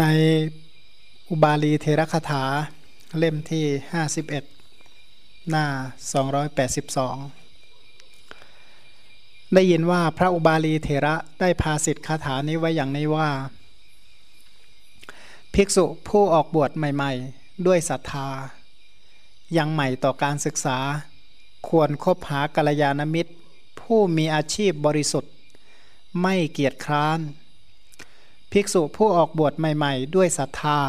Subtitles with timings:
[0.00, 0.04] ใน
[1.30, 2.44] อุบาลีเทระคาถา
[3.18, 3.64] เล่มที่
[4.72, 5.66] 51 หน้า
[7.36, 13.30] 282 ได้ยินว่าพระอุบาลีเทระได้พาสิทธิคาถานี้ไว้อย่างนี้ว่า
[15.54, 18.28] ภิกษุผู้ออกบวชใหม่ๆ ด้วยศรัทธา
[19.56, 20.78] ยังใหม่ต่อการศึกษา
[21.68, 23.32] ควรคบหากัลยาณมิตร
[23.80, 25.32] ผู้มีอาชีพบริสุทธิ์
[26.22, 27.20] ไม่เกียจคร้าน
[28.58, 30.80] ภิกษุผู้ออกบวชใหม่ ๆ ด้วยศรัทธา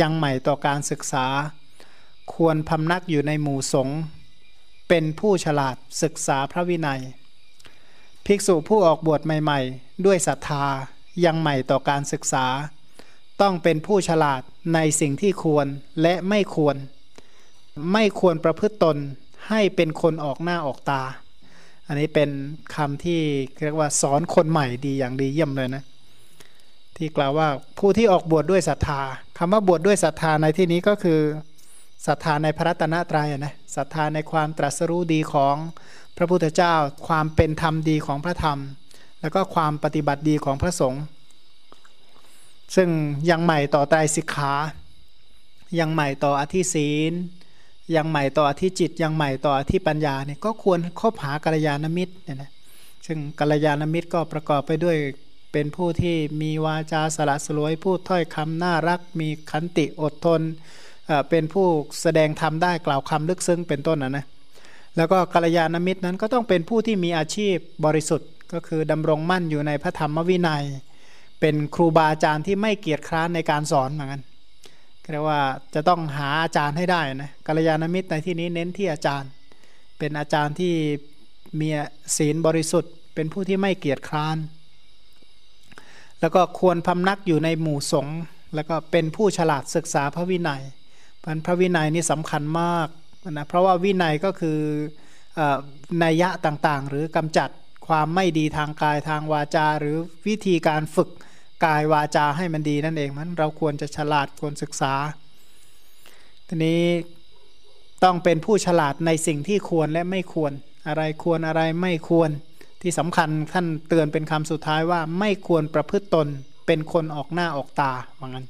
[0.00, 1.26] ยังใหม่ต่อการศึกษา
[2.34, 3.98] ควรพำนักอยู่ในหมู่สงฆ์
[4.88, 7.00] เป็นผู้ฉลาดศึกษาพระวินัย
[8.26, 10.64] ภิกษุผู้ออกบวชใหม่ ๆ ด้วยศรัทธา
[11.24, 12.46] ยังใหม่ต่อการศึกษา
[13.40, 14.42] ต้องเป็นผู้ฉลาด
[14.74, 15.66] ในสิ่งที่ควร
[16.02, 16.76] และไม่ควร
[17.92, 18.96] ไม่ควรประพฤติตน
[19.48, 21.02] ให้เป็นคนออกหน้าออกตา
[21.86, 22.30] อันนี้เป็น
[22.74, 23.20] คำที่
[23.62, 25.84] เรียกว่าสอนคนใหม่ดีอย่างดีเยี่ยมเลยนะ
[26.98, 27.48] ที่กล่าวว่า
[27.78, 29.00] ผู้ที่ออกบวชดด้วยศรัทธา
[29.38, 31.20] คำว่าบวชดด้วยศรัทธาในที่นี้ก็คือ
[32.06, 35.56] ศรัทธาในพระรัตนตรัยนะศรัทธาในความตรัสรู้ดีของ
[36.16, 36.74] พระพุทธเจ้า
[37.08, 38.58] ความเป็นธรรมดีของพระธรรม
[39.20, 41.02] แล้วก็ความปฏิบัติดีของพระสงฆ์
[42.76, 42.88] ซึ่ง
[43.30, 44.52] ยังใหม่ต่อไตรสิกขา
[45.78, 47.12] ยังใหม่ต่ออธิศีล
[47.96, 52.50] ยังใหม่ต่ออธิจิต ยังใหม่ต่ออธิปัญญาเนี่ยก็ควรคบหากัลยาณมิตรเนี่ยนะ
[53.06, 54.96] ซึ่งกัลยาณมิตรก็ประกอบไปด้วย
[55.58, 60.40] เป็นผู้ที่มีวาจาสละสลวยพูดถ้อยคำน่ารัก มีขันติอดทน
[61.30, 61.66] เป็นผู้
[62.00, 64.24] แสดงธรรมได้กล่าวคำลึกซึ้งเป็นต้นนะนะ
[64.96, 70.64] แล้วก็กัลยาณมิตรนั้นก็ต้องเป็นผู้ที่มีอาชีพบริสุทธิ์ก็คือดำรงมั่นอยู่ในพระธรรมวินัย
[71.40, 74.22] เป็นครูบาอาจารย์ที่ไม่เกียจคร้านในการสอนเหมือนกัน
[75.12, 75.40] เรียกว่า
[75.74, 79.30] จะต้องหาอาจารย์ให้ได้นะกัลยาณมิตรในที่นี้เน้นที่อาจารย์
[79.98, 80.74] เป็นอาจารย์ที่
[81.60, 81.68] มี
[82.16, 84.36] ศีลบริสุทธิ์ เป็นผู้ที่ไม่เกียจคร้าน
[86.20, 88.18] แล้วก็ควรพำนักอยู่ในหมู่สงฆ์
[88.54, 90.62] แล้วก็เป็นผู้ฉลาดศึกษาพระวินัย
[91.24, 92.88] พันพระวินัยนี่สำคัญมาก
[93.30, 94.58] นะเพราะว่าวินัยก็คือ
[96.02, 97.48] นัยยะต่างๆ หรือกำจัด
[97.86, 101.10] ความไม่ดีทางกายทางวาจา หรือวิธีการฝึก
[101.64, 104.94] กายวาจาให้มันดีนั่นเองมันเราควรจะฉลาดควรศึกษา
[106.48, 106.82] ทีนี้
[108.04, 110.52] ต้องเป็นผู้ฉลาดในสิ่งที่ควรและไม่ควร
[110.88, 112.30] อะไรควรอะไรไม่ควร
[112.82, 116.26] ที่สำคัญท่านเตือนเป็นคำสุดท้ายว่าไม่ควรประพฤติตน
[116.66, 118.46] เป็นคนออกหน้าออกตาว่างั้น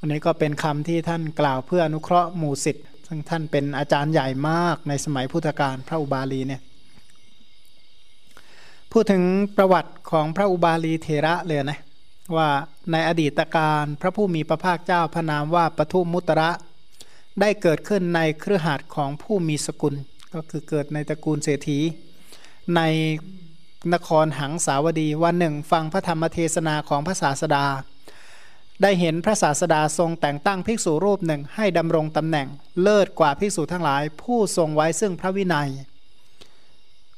[0.00, 6.62] อันนี้ก็เป็นคำที่ท่านกล่าวเพื่ออนุเคราะห์หมู่สิทธิ์ซึ่งท่านเป็นอาจารย์ใหญ่มากในสมัยพุทธกาลพระอุบาลีเนี่ย
[8.92, 9.22] พูดถึง
[9.56, 11.80] ประวัติของพระอุบาลีเทระเลยนะ
[12.36, 12.48] ว่า
[12.92, 16.50] ในอดีตการพระผู้มีพระภาคเจ้าพระนามว่าปทุมุตระ
[17.40, 19.94] ได้เกิดขึ้นในเครือข่ายของผู้มีสกุล
[20.34, 21.78] ก็คือเกิดในตระกูลเศรษฐี
[22.76, 22.80] ใน
[23.94, 27.64] นครหังสาวดีวันหนึ่ง ฟังพระธรรมเทศนาของพระศาสดา
[28.82, 32.48] ได้เห็นพระศาสดาทรงแต่งตั้งภิกษุรูปหนึ่งให้ดำรงตำแหน่ง
[32.82, 35.70] เลิศกว่าภิกษุทั้งหลาย ผู้ทรงไว้ซึ่งพระวินัย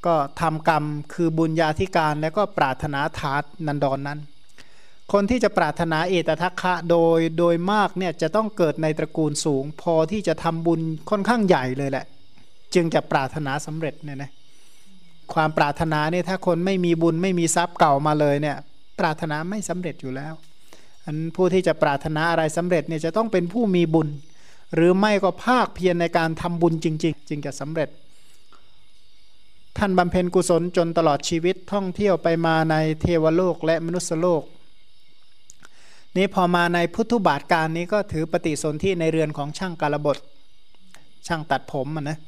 [0.06, 0.84] ก็ทำกรรม
[1.14, 4.20] คือบุญญาธิการและก็ปรารถนาทาตนันดอนนั้น
[5.12, 12.06] คนที่จะปรารถนาเอตทัคคะโดยโดยมากเนี่ยจะต้องเกิดในตระกูลสูง พอที่จะทำบุญค่อนข้างใหญ่เลยแหละ
[12.74, 14.30] จึงจะปรารถนาสำเร็จเนี่ยนะ
[15.34, 18.56] ความปรารถนาเนี่ยถ้าคนไม่มีบุญไม่มีทรัพย์เก่ามาเลยเนี่ย
[18.98, 20.34] ปรารถนาไม่สำเร็จอยู่แล้ว
[21.04, 24.08] อันผู้ที่จะปรารถนาอะไรสำเร็จเนี่ยจะต้องเป็นผู้มีบุญ
[24.74, 27.88] หรือไม่ก็ภาคเพียรในการทำบุญจริง ๆ จึงจะสำเร็จ
[29.78, 34.42] ท่านบำเพ็ญกุศลจนตลอดชีวิตท่องเที่ยวไปมาในเทวโลกและมนุษยโลก
[36.16, 40.18] นี้พอมาในพุทธบาทการนี้ก็ถือปฏิสนธิในเรือนของช่างกาลบท
[41.26, 42.18] ช่างตัดผมนะ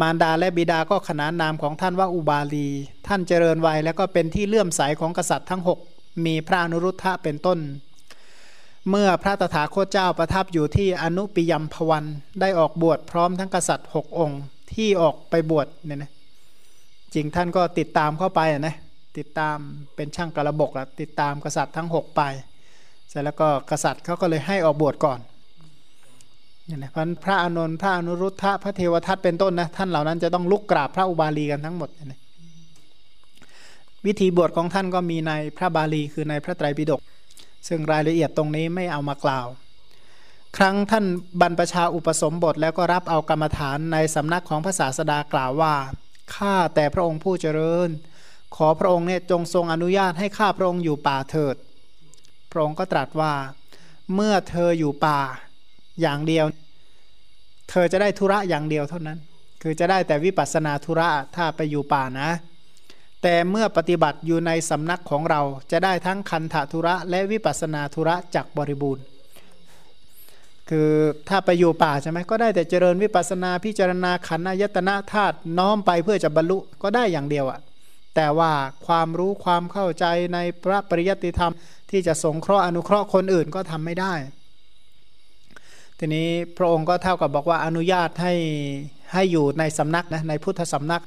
[0.00, 2.68] มารดาและบิดาก็ขนานนามของท่านว่าอุบาลี
[3.06, 5.62] ท่านเจริญวัยแล้วก็เป็นที่เลื่อมใสของกษัตริย์ทั้ง
[5.92, 7.58] 6 มีพระอนุรุทธะเป็นต้น
[8.88, 12.04] เมื่อพระตถาคตเจ้าประทับอยู่ที่อนุปิยมพวัน
[12.40, 14.40] ได้ออกบวชพร้อมทั้งกษัตริย์ 6 องค์
[14.74, 16.10] ที่ออกไปบวชเนี่ยนะ
[17.14, 18.76] จริงท่านก็ติดตามเข้าไปนะ
[19.18, 19.56] ติดตาม
[19.96, 22.22] เป็นช่างกระบกอะติดตามกษัตริย์ทั้ง 6 ไป
[23.08, 25.18] เสร็จแล้วก็กษัตริย์เขาก็เลยให้ออกบวชก่อน
[26.70, 26.92] นี่นะ
[27.24, 32.20] พระอานนท์พระอนุรุทธะพระเทวทัตเป็นต้นนะท่านเหล่านั้นจะต้องลุกกราบพระอุบาลีกันทั้งหมดนะ
[34.06, 37.00] วิธีบวชของท่านก็มีในพระบาลีคือในพระไตรปิฎก
[37.68, 39.46] ซึ่งรายละเอียดตรงนี้ไม่เอามากล่าว
[40.56, 41.04] ครั้งท่าน
[41.40, 45.74] บรรพชาอุปสมบทแล้วก็รับเอากรรมฐานในสำนักของพระศาสดากล่าวว่า
[46.34, 47.88] ข้าแต่พระองค์ผู้เจริญ
[48.56, 51.56] ขอพระองค์เนี่ยจงทรงอนุญาตให้ข้าพระองค์อยู่ป่าเถิด
[52.50, 53.32] พระองค์ก็ตรัสว่า
[54.14, 55.20] เมื่อเธออยู่ป่า
[56.02, 56.44] อย่างเดียว
[57.70, 59.18] เธอจะได้ธุระอย่างเดียวเท่านั้น
[59.62, 62.30] คือจะได้แต่วิปัสนาธุระถ้าไปอยู่ป่านะ
[63.22, 65.40] แต่เมื่อปฏิบัติอยู่ในสำนักของเรา
[65.72, 69.04] จะได้ทั้งคันธทุระและวิปัสนาธุระจักบริบูรณ์
[70.70, 70.92] คือ
[71.28, 77.60] ถ้าไปอยู่ป่าใช่ไหมก็ได้แต่เจริญวิปัสนาพิจารณาขันธ์ยตนะธาตุน้อมไปเพื่อจะบรรลุก็ได้อย่างเดียวอะ
[78.16, 78.52] แต่ว่า
[78.86, 80.04] ความรู้ความเข้าใจ
[80.34, 81.52] ในพระปริยัติธรรม
[81.90, 84.14] ที่จะสงเคราะห์อนุเคราะห์คนอื่นก็ทำไม่ได้
[86.02, 88.34] ทีนี้พระองค์ก็เท่ากับบอกว่าอนุญาตให้
[89.12, 91.02] ให้อยู่ในสำนักนะในพุทธสำนัก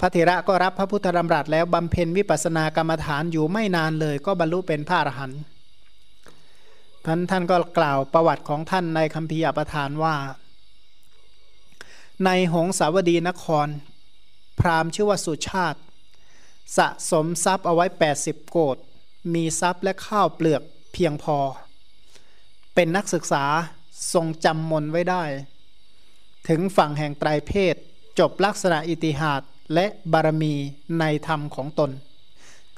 [0.00, 5.40] พระเถระก็รับพระพุทธดำรัสแล้วบำเพ็ญวิปัสสนากรรมฐานอยู่ไม่นานเลย ก็บรรลุเป็นพระอรหันต์
[7.06, 10.14] ท่านท่านก็กล่าวประวัติของท่านในคัมภีร์อปทานว่า
[12.24, 13.68] ในหงสาวดีนคร
[14.60, 15.80] พราหมณ์ชื่อว่าสุชาติ
[16.76, 17.86] สะสมทรัพย์เอาไว้
[18.18, 18.76] 80 โกด
[19.34, 20.62] มีทรัพย์และข้าวเปลือก
[20.92, 21.38] เพียงพอ
[22.74, 23.44] เป็นนักศึกษา
[24.12, 25.24] ทรงจำมนไว้ได้
[26.48, 27.74] ถึงฝั่งแห่งไตรเพศ
[28.18, 29.42] จบลักษณะอิติหาด
[29.74, 30.54] และบารมี
[30.98, 31.90] ในธรรมของตน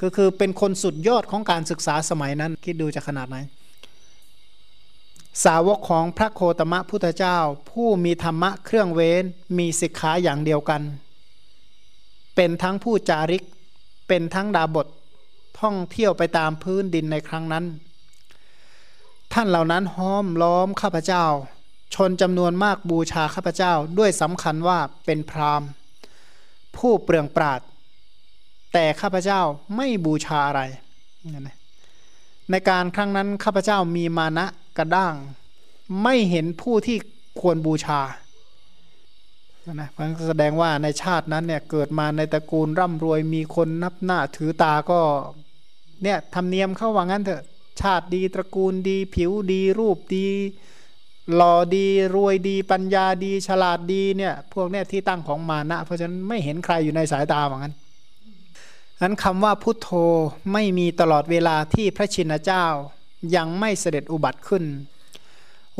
[0.00, 3.36] ก็คือเป็นคนสุดยอดของการศึกษาสมัยนั้น คิดดูจะขนาดไหน
[5.44, 7.38] สาวกของพระโคตมะพุทธเจ้า
[7.70, 9.24] ผู้มีธรรมะเครื่องเว้น
[9.58, 10.82] มีสิกขาอย่างเดียวกัน
[12.36, 13.44] เป็นทั้งผู้จาริก
[14.08, 14.86] เป็นทั้งดาบท
[15.60, 17.64] ท่องเที่ยวไปตามพื้นดินในครั้งนั้น
[19.32, 21.24] ท่านเหล่านั้นห้อมล้อมข้าพเจ้า
[21.94, 25.68] ชนจำนวนมากบูชาข้าพเจ้าด้วยสำคัญว่าเป็นพราหมณ์
[26.76, 27.60] ผู้เปลืองปราด
[28.72, 29.40] แต่ข้าพเจ้า
[29.76, 30.62] ไม่บูชาอะไร
[32.50, 34.46] ในการครั้งนั้นข้าพเจ้ามีมานะ
[34.78, 35.14] กระด้าง
[36.02, 36.96] ไม่เห็นผู้ที่
[37.40, 38.00] ควรบูชา
[39.80, 45.00] นะเพราะแสดงว่าในชาตินั้นเนี่ยเกิดมาในตระกูลร่ำรวยมีคนนับหน้าถือตาก็
[46.02, 47.42] เนี่ยทำเนียมเข้าว่างั้นเถอะ
[47.80, 50.28] ชาติดีตระกูลดี ผิวดีรูปดี
[51.34, 57.74] หล่อดีรวยดีปัญญาดี ฉลาดดีเนี่ยพวกเนี่ยที่ตั้งของมานะ เพราะฉะนั้นไม่เห็นใครอยู่ในสายตาว่างั้น
[59.02, 59.90] นั้นคำว่าพุทโธ
[60.52, 62.64] ไม่มีตลอดเวลาที่พระชินเจ้า
[63.36, 64.64] ยังไม่เสด็จอุบัติขึ้น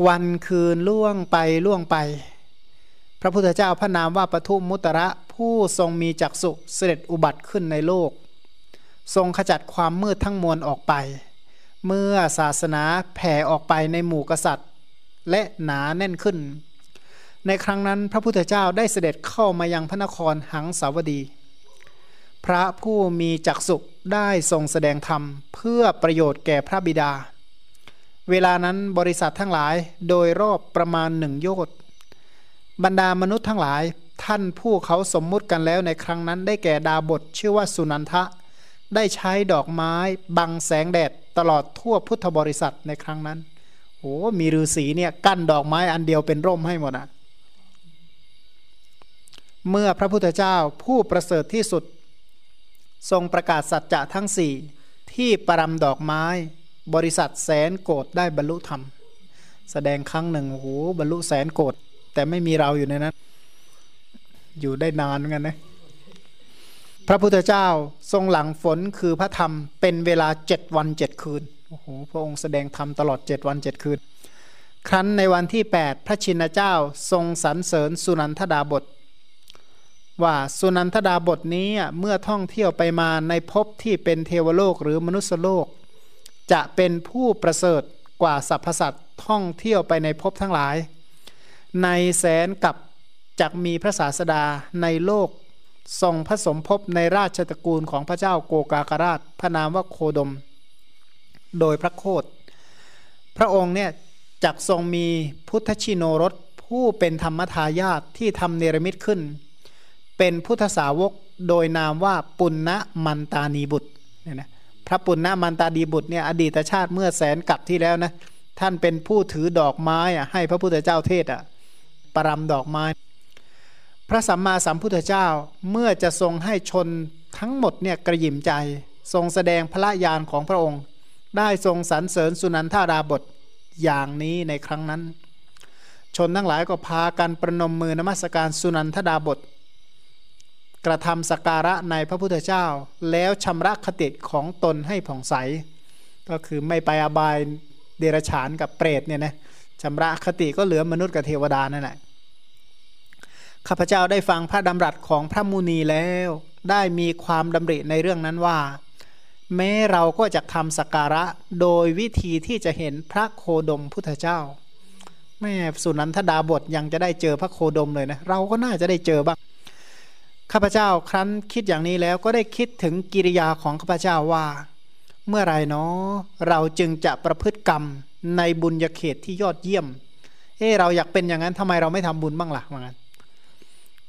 [0.07, 1.95] วันคืนล่วงไปล่วงไป
[3.21, 8.11] พระพุทธเจ้าพระนามว่าปทุมมุตระผู้ทรงมีจักสุเสด็จอุบัติขึ้นในโลก
[9.15, 10.93] ทรงขจัดความมืดทั้งมวลออกไป
[11.87, 12.83] เมื่อศาสนา
[13.15, 14.67] แผ่ออกไปในหมู่กษัตริย์
[15.29, 16.37] และหนาแน่นขึ้น
[17.47, 21.21] ในครั้งนั้นพระพุทธเจ้าได้เสด็จเข้ามายังพระนครหังสาวดี
[22.45, 23.77] พระผู้มีจักสุ
[24.13, 25.21] ได้ทรงแสดงธรรม
[25.55, 27.11] เพื่อประโยชน์แก่พระบิดา
[28.29, 29.75] เวลานั้นบริษัททั้งหลาย
[30.09, 31.75] โดยรอบประมาณหนึ่งโยชน์
[32.83, 33.83] บรรดามนุษย์ทั้งหลาย
[34.23, 38.23] ท่านผู้เขาสมมุติกันแล้วในครั้งนั้นได้แก่ดาบทชื่อว่าสุนันทะ
[38.95, 39.93] ได้ใช้ดอกไม้
[40.37, 43.39] บังแสงแดดตลอดทั่วพุทธบริษัทในครั้งนั้น
[43.99, 47.07] โอ้มีฤาษีเนี่ยกั้นดอกไม้อันเดียวเป็นร่มให้หมดอะ
[49.69, 51.83] เมื่อพระพุทธเจ้าผู้ประเสริฐที่สุด
[53.11, 54.53] ทรงประกาศสัจจะทั้งสี่
[55.13, 56.23] ที่ปรำดอกไม้
[56.95, 58.81] บริษัทแสนโกดได้บรรลุธรรม
[59.71, 60.67] แสดงครั้งหนึ่งโอ้โห
[60.99, 61.73] บรรลุแสนโกด
[62.13, 63.13] แต่ไม่มีเราอยู่ในนั้น
[64.59, 65.55] อยู่ได้นานเหมือนกันนะ
[67.07, 67.67] พระพุทธเจ้า
[68.11, 69.51] ทรงหลังฝนคือพระธรรม
[69.81, 73.99] เป็นเวลาเจ็ดวันเจ็ดคืนโอ้โหพระองค์แสดงธรรมตลอดเจ็ดวันเจ็ดคืน
[74.87, 76.73] ครั้นในวันที่ 8 พระชินเจ้า
[77.11, 78.83] ทรงสรรเสริญสุนันทดาบท
[80.23, 81.69] ว่าสุนันทดาบทนี้
[81.99, 85.65] เมื่อท่องเที่ยวไปมาในภพที่เป็นเทวโลกหรือมนุษยโลก
[86.51, 87.81] จะเป็นผู้ประเสริฐ
[88.21, 90.75] กว่าสรรพสัตว์ท่องเที่ยวไปในภพทั้งหลาย
[91.83, 91.87] ใน
[92.19, 92.75] แสนกับ
[93.39, 94.43] จักมีพระศาสดา
[94.81, 95.29] ในโลก
[96.01, 100.31] ทรงผสมภพในราชตระกูลของพระเจ้าโกกากราช พระนามว่าโคดม
[101.59, 102.23] โดยพระโคด
[103.37, 103.89] พระองค์เนี่ย
[104.43, 105.05] จักทรงมี
[105.49, 109.19] พุทธชิโนรสผู้เป็นธรรมทายาทที่ทำเนรมิตขึ้น
[110.17, 111.11] เป็นพุทธสาวก
[111.47, 112.69] โดยนามว่าปุณณ
[113.05, 113.89] มันตานีบุตร
[114.23, 114.49] เนี่ยนะ
[114.87, 118.11] พระปุณณมันตาดีบุตรเนี่ยอดีตชาติเมื่อแสนกับที่แล้วนะ
[118.59, 121.41] ท่านเป็นผู้ถือดอกไม้อะให้พระพุทธเจ้าเทศอะ
[122.15, 122.83] ปรำดอกไม้
[124.09, 125.27] พระสัมมาสัมพุทธเจ้า
[125.71, 126.87] เมื่อจะทรงให้ชน
[127.37, 128.51] ทั้งหมดเนี่ยกระยิมใจ
[129.13, 130.81] ทรงแสดงพระญาณของพระองค์
[131.37, 133.21] ได้ทรงสรรเสริญสุนันทาราบท
[133.83, 135.01] อย่างนี้ในครั้งนั้น
[136.15, 139.39] ชนทั้งหลายก็พากันประนมมือนมัสการสุนันทดาบท
[140.85, 142.65] กระทำสักการะในพระพุทธเจ้า
[143.11, 145.33] แล้วชำระคติของตนให้ผ่องใส
[146.29, 147.37] ก็คือไม่ไปอบาย
[147.99, 149.33] เดรฉานกับเปรตเนี่ยนะ
[149.81, 151.97] ชำระคติก็เหลือมนุษย์กับเทวดานั่นแหละ
[153.67, 156.29] ข้าพเจ้าได้ฟังพระดำรัสของพระมุนีแล้ว
[156.69, 158.59] ได้มีความดำริในเรื่องนั้นว่า
[159.55, 161.23] แม้เราก็จะทำสักการะ
[161.61, 164.39] โดยวิธีที่จะเห็นพระโคดมพุทธเจ้า
[165.41, 165.53] แม่
[165.83, 169.37] สุนันทดาบทยังจะได้เจอพระโคดมเลยนะเราก็น่าจะได้เจอบ้าง
[170.51, 174.45] ข้าพเจ้าครั้นคิดอย่างนี้แล้วก็ได้คิดถึงกิริยาของข้าพเจ้าว่า
[175.27, 176.07] เมื่อไรเนาะ
[176.47, 177.83] เราจึงจะประพฤติกรรม
[178.37, 179.85] ในบุญญาเขตที่ยอดเยี่ยม
[180.57, 183.02] เออเราอยากเป็นอย่างนั้นทำไมเราไม่ทำบุญบ้างละ่ะว่างั้นก็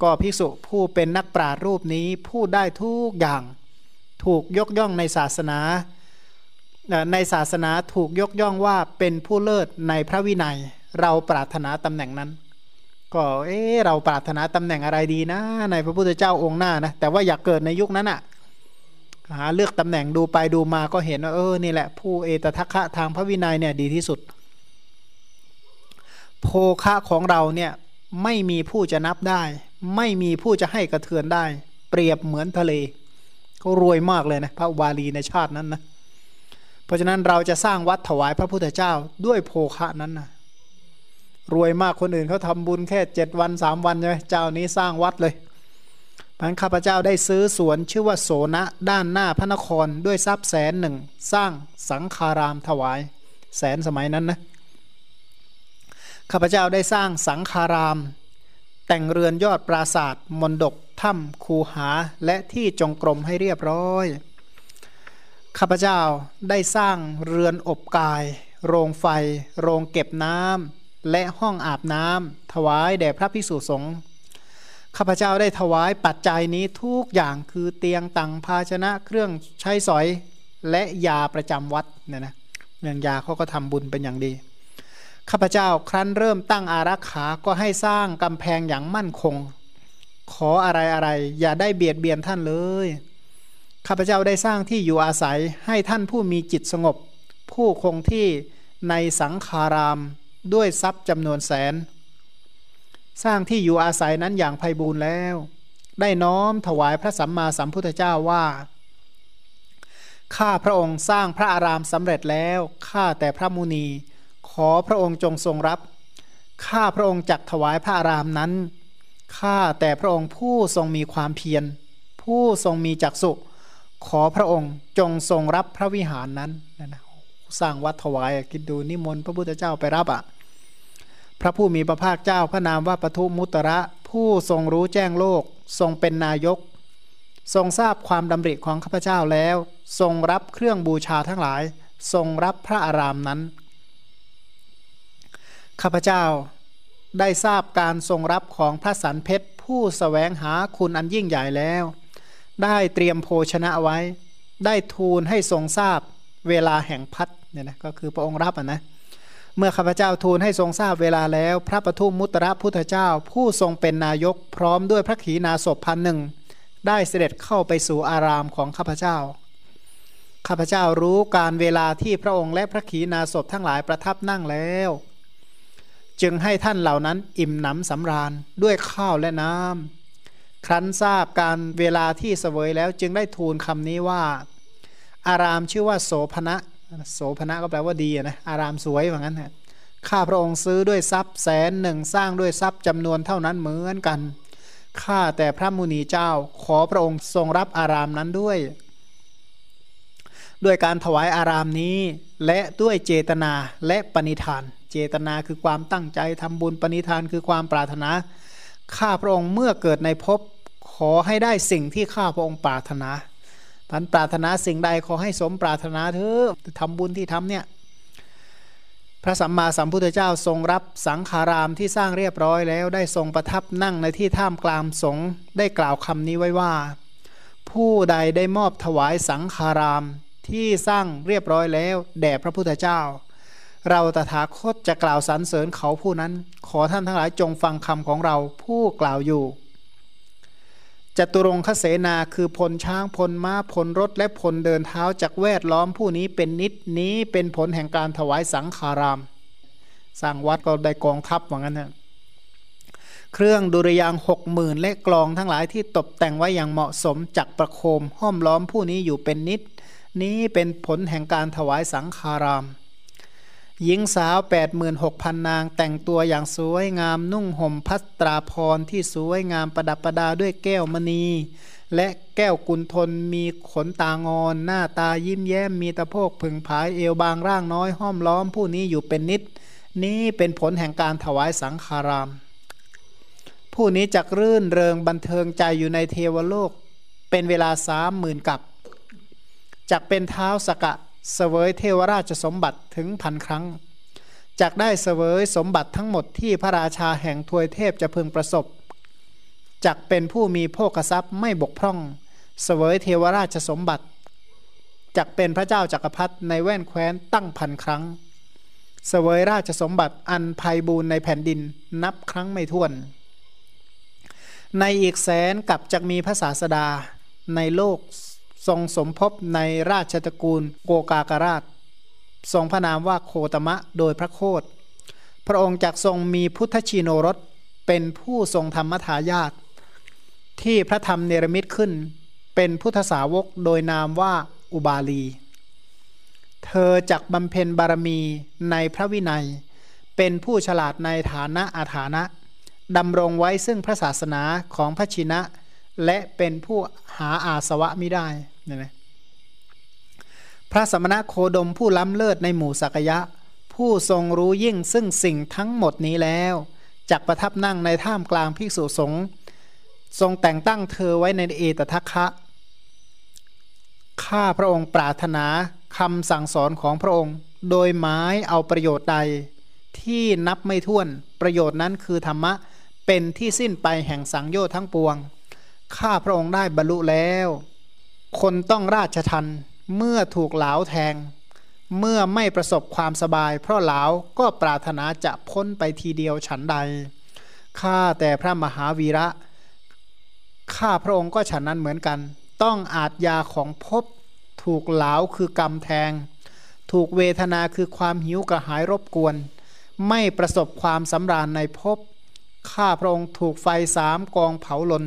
[0.03, 3.43] ก็ภิกษุผู้เป็นนักปรารูปนี้พูดได้ทุกอย่าง
[4.25, 5.59] ถูกยกย่องในศาสนา
[7.13, 10.57] ในศาสนาถูกยกย่องว่าเป็นผู้เลิศในพระวินัย
[11.01, 12.31] เราปรารถนาตำแหน่งนั้น
[13.15, 18.21] ก็เออเราปรารถนาตำแหน่งอะไรดีนะ ในพระพุทธเจ้าองค์หน้านะแต่ว่าอยากเกิดในยุคนั้นอะ่ะ
[19.37, 24.19] หาเลือกตำแหน่งดูไปดูมาก็เห็นว่าเออนี่แหละผู้เอตทัคคะทางพระวินัยเนี่ยดีที่สุด
[26.43, 26.49] โภ
[26.83, 27.73] คะของเราเนี่ย
[28.23, 29.43] ไม่มีผู้จะนับได้
[29.97, 31.45] ไม่มีผู้จะให้กระเทือนได้
[31.91, 32.73] เปรียบเหมือนทะเล
[33.61, 35.81] เขารวยมากเลยนะพระวาลีในชาตินั้นนะ
[36.85, 38.93] เพราะฉะนั้นเราจะสร้างวัดถวายพระพุทธเจ้า
[39.27, 40.29] ด้วยโภคะนั้นนะ
[41.55, 45.35] รวยมากคนอื่นเขาทำบุญแค่เจ็ดวันสามวันใช่ไหมเจ้านี้สร้างวัดเลย
[46.39, 50.97] พันข้าพเจ้าได้ซื้อสวนชื่อว่าโสนะด้านหน้าพระนครด้วยทรัพย์แสนหนึ่ง
[51.33, 51.51] สร้าง
[51.91, 52.99] สังคารามถวาย
[53.59, 54.39] แสนสมัยนั้นนะ
[56.33, 57.99] ข้าพเจ้าได้สร้างสังคาราม
[58.87, 61.89] แต่งเรือนยอดปราศาสตร์มนดกถ้ำคูหา
[62.25, 64.07] และที่จงกรมให้เรียบร้อย
[65.59, 66.01] ข้าพเจ้า
[66.49, 68.25] ได้สร้างเรือนอบกาย
[68.67, 69.07] โรงไฟ
[69.61, 73.95] โรงเก็บน้ำและห้องอาบน้ำถวายแด่พระภิกษุสงฆ์
[74.97, 80.07] ข้าพเจ้าได้ถวายปัจจัยนี้ทุกอย่างคือเตียงตังภาชนะเครื่องใช้สอย
[80.71, 82.35] และยาประจำวัดเนี่ยนะ
[82.81, 84.33] เรื่องยาเขาก็ทำบุญเป็นอย่างดี
[85.31, 89.37] ข้าพเจ้าครั้นเริ่มตั้งอารักขาก็ให้สร้างกำแพงอย่างมั่นคง
[90.33, 91.09] ขออะไรอะไร
[91.41, 92.55] อย่าได้เบียดเบียนท่านเล
[92.85, 92.87] ย
[93.87, 96.97] ข้าพเจ้าได้สร้างที่อยู่อาศัยให้ท่านผู้มีจิตสงบ
[97.53, 98.29] ผู้คงที่
[98.89, 99.99] ในสังขาราม
[100.55, 101.75] ด้วยทรัพย์จำนวนแสน
[103.25, 105.35] สร้างที่อยู่อาศัยนั้นอย่างไพบูรณ์แล้ว
[106.01, 108.45] ได้น้อมถวายพระสัมมาสัมพุทธเจ้าว่า
[110.37, 113.87] ข้าพระองค์สร้างพระอารามสำเร็จแล้วข้าแต่พระมุนี
[114.55, 115.79] ขอพระองค์จงทรงรับ
[116.67, 118.53] ข้าพระองค์จักถวายพระอารามนั้น
[119.39, 121.65] ข้าแต่พระองค์ผู้ทรงมีความเพียร
[122.23, 123.33] ผู้ทรงมีจักสุ
[124.09, 127.03] ขอพระองค์จงทรงรับพระวิหารนั้นนะ
[127.61, 130.23] สร้างวัดถวายคิดดูนิมนต์พระพุทธเจ้าไปรับอะ่ะ
[131.41, 135.43] พระผู้มีพระภาคเจ้าพระนามว่าปทุมุตระ ผู้ทรงรู้แจ้งโลก
[135.79, 136.59] ทรงเป็นนายก
[137.55, 139.57] ทรงทราบความดำริของข้าพเจ้าแล้ว
[140.01, 141.63] ทรงรับเครื่องบูชาทั้งหลาย
[142.13, 143.41] ทรงรับพระอารามนั้น
[145.83, 146.25] ข้าพเจ้า
[147.19, 151.85] ได้ทราบการทรงรับของพระสันเพชรผู้สแสวงหาคุณอันยิ่งใหญ่แล้ว
[152.63, 153.99] ได้เตรียมโภชนะไว้
[154.65, 156.01] ได้ทูลให้ทรงทราบ
[156.49, 158.81] เวลาแห่งพัดเนี่ยนะก็คือพระองค์รับอะนะ
[159.57, 166.19] เมื่อข้าพเจ้าทูลให้ทรงทราบเวลาแล้ว พระปทุมมุตระพุทธเจ้า ผู้ทรงเป็นนายกพร้อมด้วยพระขีณาสพพันหนึ่ง
[166.87, 169.17] ได้เสด็จเข้าไปสู่อารามของข้าพเจ้า
[170.49, 174.91] ข้าพเจ้ารู้การเวลาที่พระองค์และพระขีณาสพทั้งหลายประทับนั่งแล้ว
[176.23, 184.23] จึงให้ท่านเหล่านั้นอิ่มหนำสำราญด้วยข้าวและน้ำครั้นทราบการเวลาที่เสวยแล้วจึงได้ทูลคำนี้ว่า
[185.29, 186.57] อารามชื่อว่าโสภณะ
[187.15, 189.53] โสภณะก็แปลว่าดีนะอารามสวยเหมือนกันฮะ
[190.09, 194.21] ข้าพระองค์ซื้อด้วยทรัพย์แสนหนึ่งสร้างด้วยทรัพย์จำนวนเท่านั้นเหมือนกัน
[195.03, 196.31] ข้าแต่พระมุนีเจ้า
[196.65, 198.59] ขอพระองค์ทรงรับอารามนั้นด้วย
[200.65, 201.99] ด้วยการถวายอารามนี้
[202.47, 203.53] และด้วยเจตนา
[203.87, 204.63] และปณิธาน
[204.95, 208.11] เจตนาคือความตั้งใจทำบุญปณิธานคือความปรารถนา
[208.97, 210.41] ข้าพระองค์เมื่อเกิดในภพ
[210.95, 213.11] ขอให้ได้สิ่งที่ข้าพระองค์ปรารถนา
[213.91, 216.47] ท่านปรารถนาสิ่งใดขอให้สมปรารถนาเถอะ
[216.81, 217.65] ทำบุญที่ทำเนี่ย
[219.25, 225.19] พระสัมมาสัมพุทธเจ้าทรงรับสังขารามที่สร้างเรียบร้อยแล้วได้ทรงประทับนั่งในที่ท่ามกลางสง
[225.59, 226.73] ได้กล่าวคำนี้ไว้ว่า
[227.71, 230.05] ผู้ใดได้มอบถวายสังขาราม
[230.49, 233.01] ที่สร้างเรียบร้อยแล้ว แด่พระพุทธเจ้า
[233.91, 236.33] เราตถาคตจะกล่าวสรรเสริญเขาผู้นั้น
[236.69, 239.45] ขอท่านทั้งหลายจงฟังคำของเราผู้กล่าวอยู่
[241.19, 249.21] จตุรงคเสนาคือพลช้างพลม้าพลรถและพลเดินเท้าจากแวดล้อมผู้นี้เป็นนิดนี้เป็นผลแห่งการถวายสังขาราม
[250.21, 251.91] สร้างวัดก็ได้กองทัพว่างั้นนะ
[253.35, 259.61] เครื่องดุริยางหกหมื่นและกลองทั้งหลายที่ตกแต่งไว้อย่างเหมาะสมจักประโคมห้อมล้อมผู้นี้อยู่เป็นนิด
[260.23, 262.65] นี้เป็นผลแห่งการถวายสังขาราม
[263.83, 264.39] หญิงสาว
[264.93, 271.25] 86,000 นางแต่งตัวอย่างสวยงามนุ่งห่มพัตราพรที่สวยงามประดับประดาด้วยแก้วมณี
[271.95, 279.43] และแก้วกุลทนมีขนตางอน หน้าตายิ้มแย้มมีตะโพกผึ่งผายเอวบางร่างน้อยห้อมล้อมผู้นี้อยู่เป็นนิด
[280.03, 282.29] นี้เป็นผลแห่งการถวายสังขาราม
[283.75, 286.71] ผู้นี้จักรื่นเริงบันเทิงใจอยู่ในเทวโลก
[287.31, 288.61] เป็นเวลาสามหมื่นกับ
[289.91, 290.93] จักเป็นเท้าสกะ
[291.33, 293.65] เสวยเทวราชสมบัติถึงพันครั้ง
[294.61, 298.65] จักได้เสวยสมบัติทั้งหมดที่พระราชาแห่งทวยเทพจะพึงประสบ
[299.87, 301.99] จักเป็นผู้มีโภคทรัพย์ไม่บกพร่อง
[302.65, 304.05] เสวยเทวราชสมบัติ
[305.17, 308.03] จักเป็นพระเจ้าจักรพรรดิในแว่นแคว้นตั้งพันครั้ง
[309.09, 311.61] เสวยราชสมบัติอันภัยบูรในแผ่นดิน
[312.03, 312.93] นับครั้งไม่ถ้วน
[314.79, 316.87] ในอีกแสนกับจะมีพระศาสดา
[317.57, 317.99] ในโลก
[318.67, 319.59] ทรงสมภพใน
[319.91, 321.63] ราชตระกูลโกกากราช
[322.53, 324.63] ทรงพระนามว่าโคตมะโดยพระโคด
[325.47, 327.37] พระองค์จักทรงมีพุทธชิโนรส
[327.87, 329.53] เป็นผู้ทรงธรรมทายาท
[330.63, 331.93] ที่พระธรรมเนรมิตขึ้น
[332.55, 334.35] เป็นพุทธสาวกโดยนามว่า
[334.73, 335.23] อุบาลี
[336.67, 338.19] เธอจักบำเพ็ญบารมี
[338.71, 339.45] ในพระวินัย
[340.17, 342.23] เป็นผู้ฉลาดในฐานะอาฐานะ
[342.97, 344.43] ดำรงไว้ซึ่งพระศาสนา
[344.77, 345.41] ของพระชินะ
[346.05, 346.79] และเป็นผู้
[347.17, 348.29] หาอาสวะไม่ได้
[348.67, 348.93] เนี่ยนะ
[350.71, 353.19] พระสมณะโคดมผู้ล้ำเลิศในหมู่สักยะ
[353.75, 356.55] ผู้ทรงรู้ยิ่งซึ่งสิ่งทั้งหมดนี้แล้ว
[357.11, 359.23] จักประทับนั่งในท่ามกลางภิกษุสงฆ์
[360.21, 362.27] ทรงแต่งตั้งเธอไว้ในเอตทัคคะ
[364.25, 365.47] ข้าพระองค์ปรารถนา
[365.99, 367.35] คำสั่งสอนของพระองค์
[367.71, 369.17] โดยหมายเอาประโยชน์ใด
[370.01, 371.07] ที่นับไม่ถ้วน
[371.41, 372.53] ประโยชน์นั้นคือธรรมะ
[373.07, 375.17] เป็นที่สิ้นไปแห่งสังโยชน์ทั้งปวง
[375.97, 377.49] ข้าพระองค์ได้บรรลุแล้ว
[378.41, 379.47] คนต้องราชทัน
[379.97, 381.15] เมื่อถูกเหลาแทง
[381.99, 384.03] เมื่อไม่ประสบความสบาย เพราะเหลา
[384.39, 386.77] ก็ปรารถนาจะพ้นไปทีเดียวฉันใด
[387.81, 389.27] ข้าแต่พระมหาวีระ
[390.77, 392.19] ข้าพระองค์ก็ฉันนั้นเหมือนกัน
[392.63, 394.05] ต้องอาจยาของภพ
[394.65, 396.11] ถูกเหลาคือกรรมแทง
[396.93, 399.35] ถูกเวทนาคือความหิวกระหายรบกวน
[400.09, 401.99] ไม่ประสบความสำราญในภพ
[402.73, 405.05] ข้าพระองค์ถูกไฟสามกองเผาลน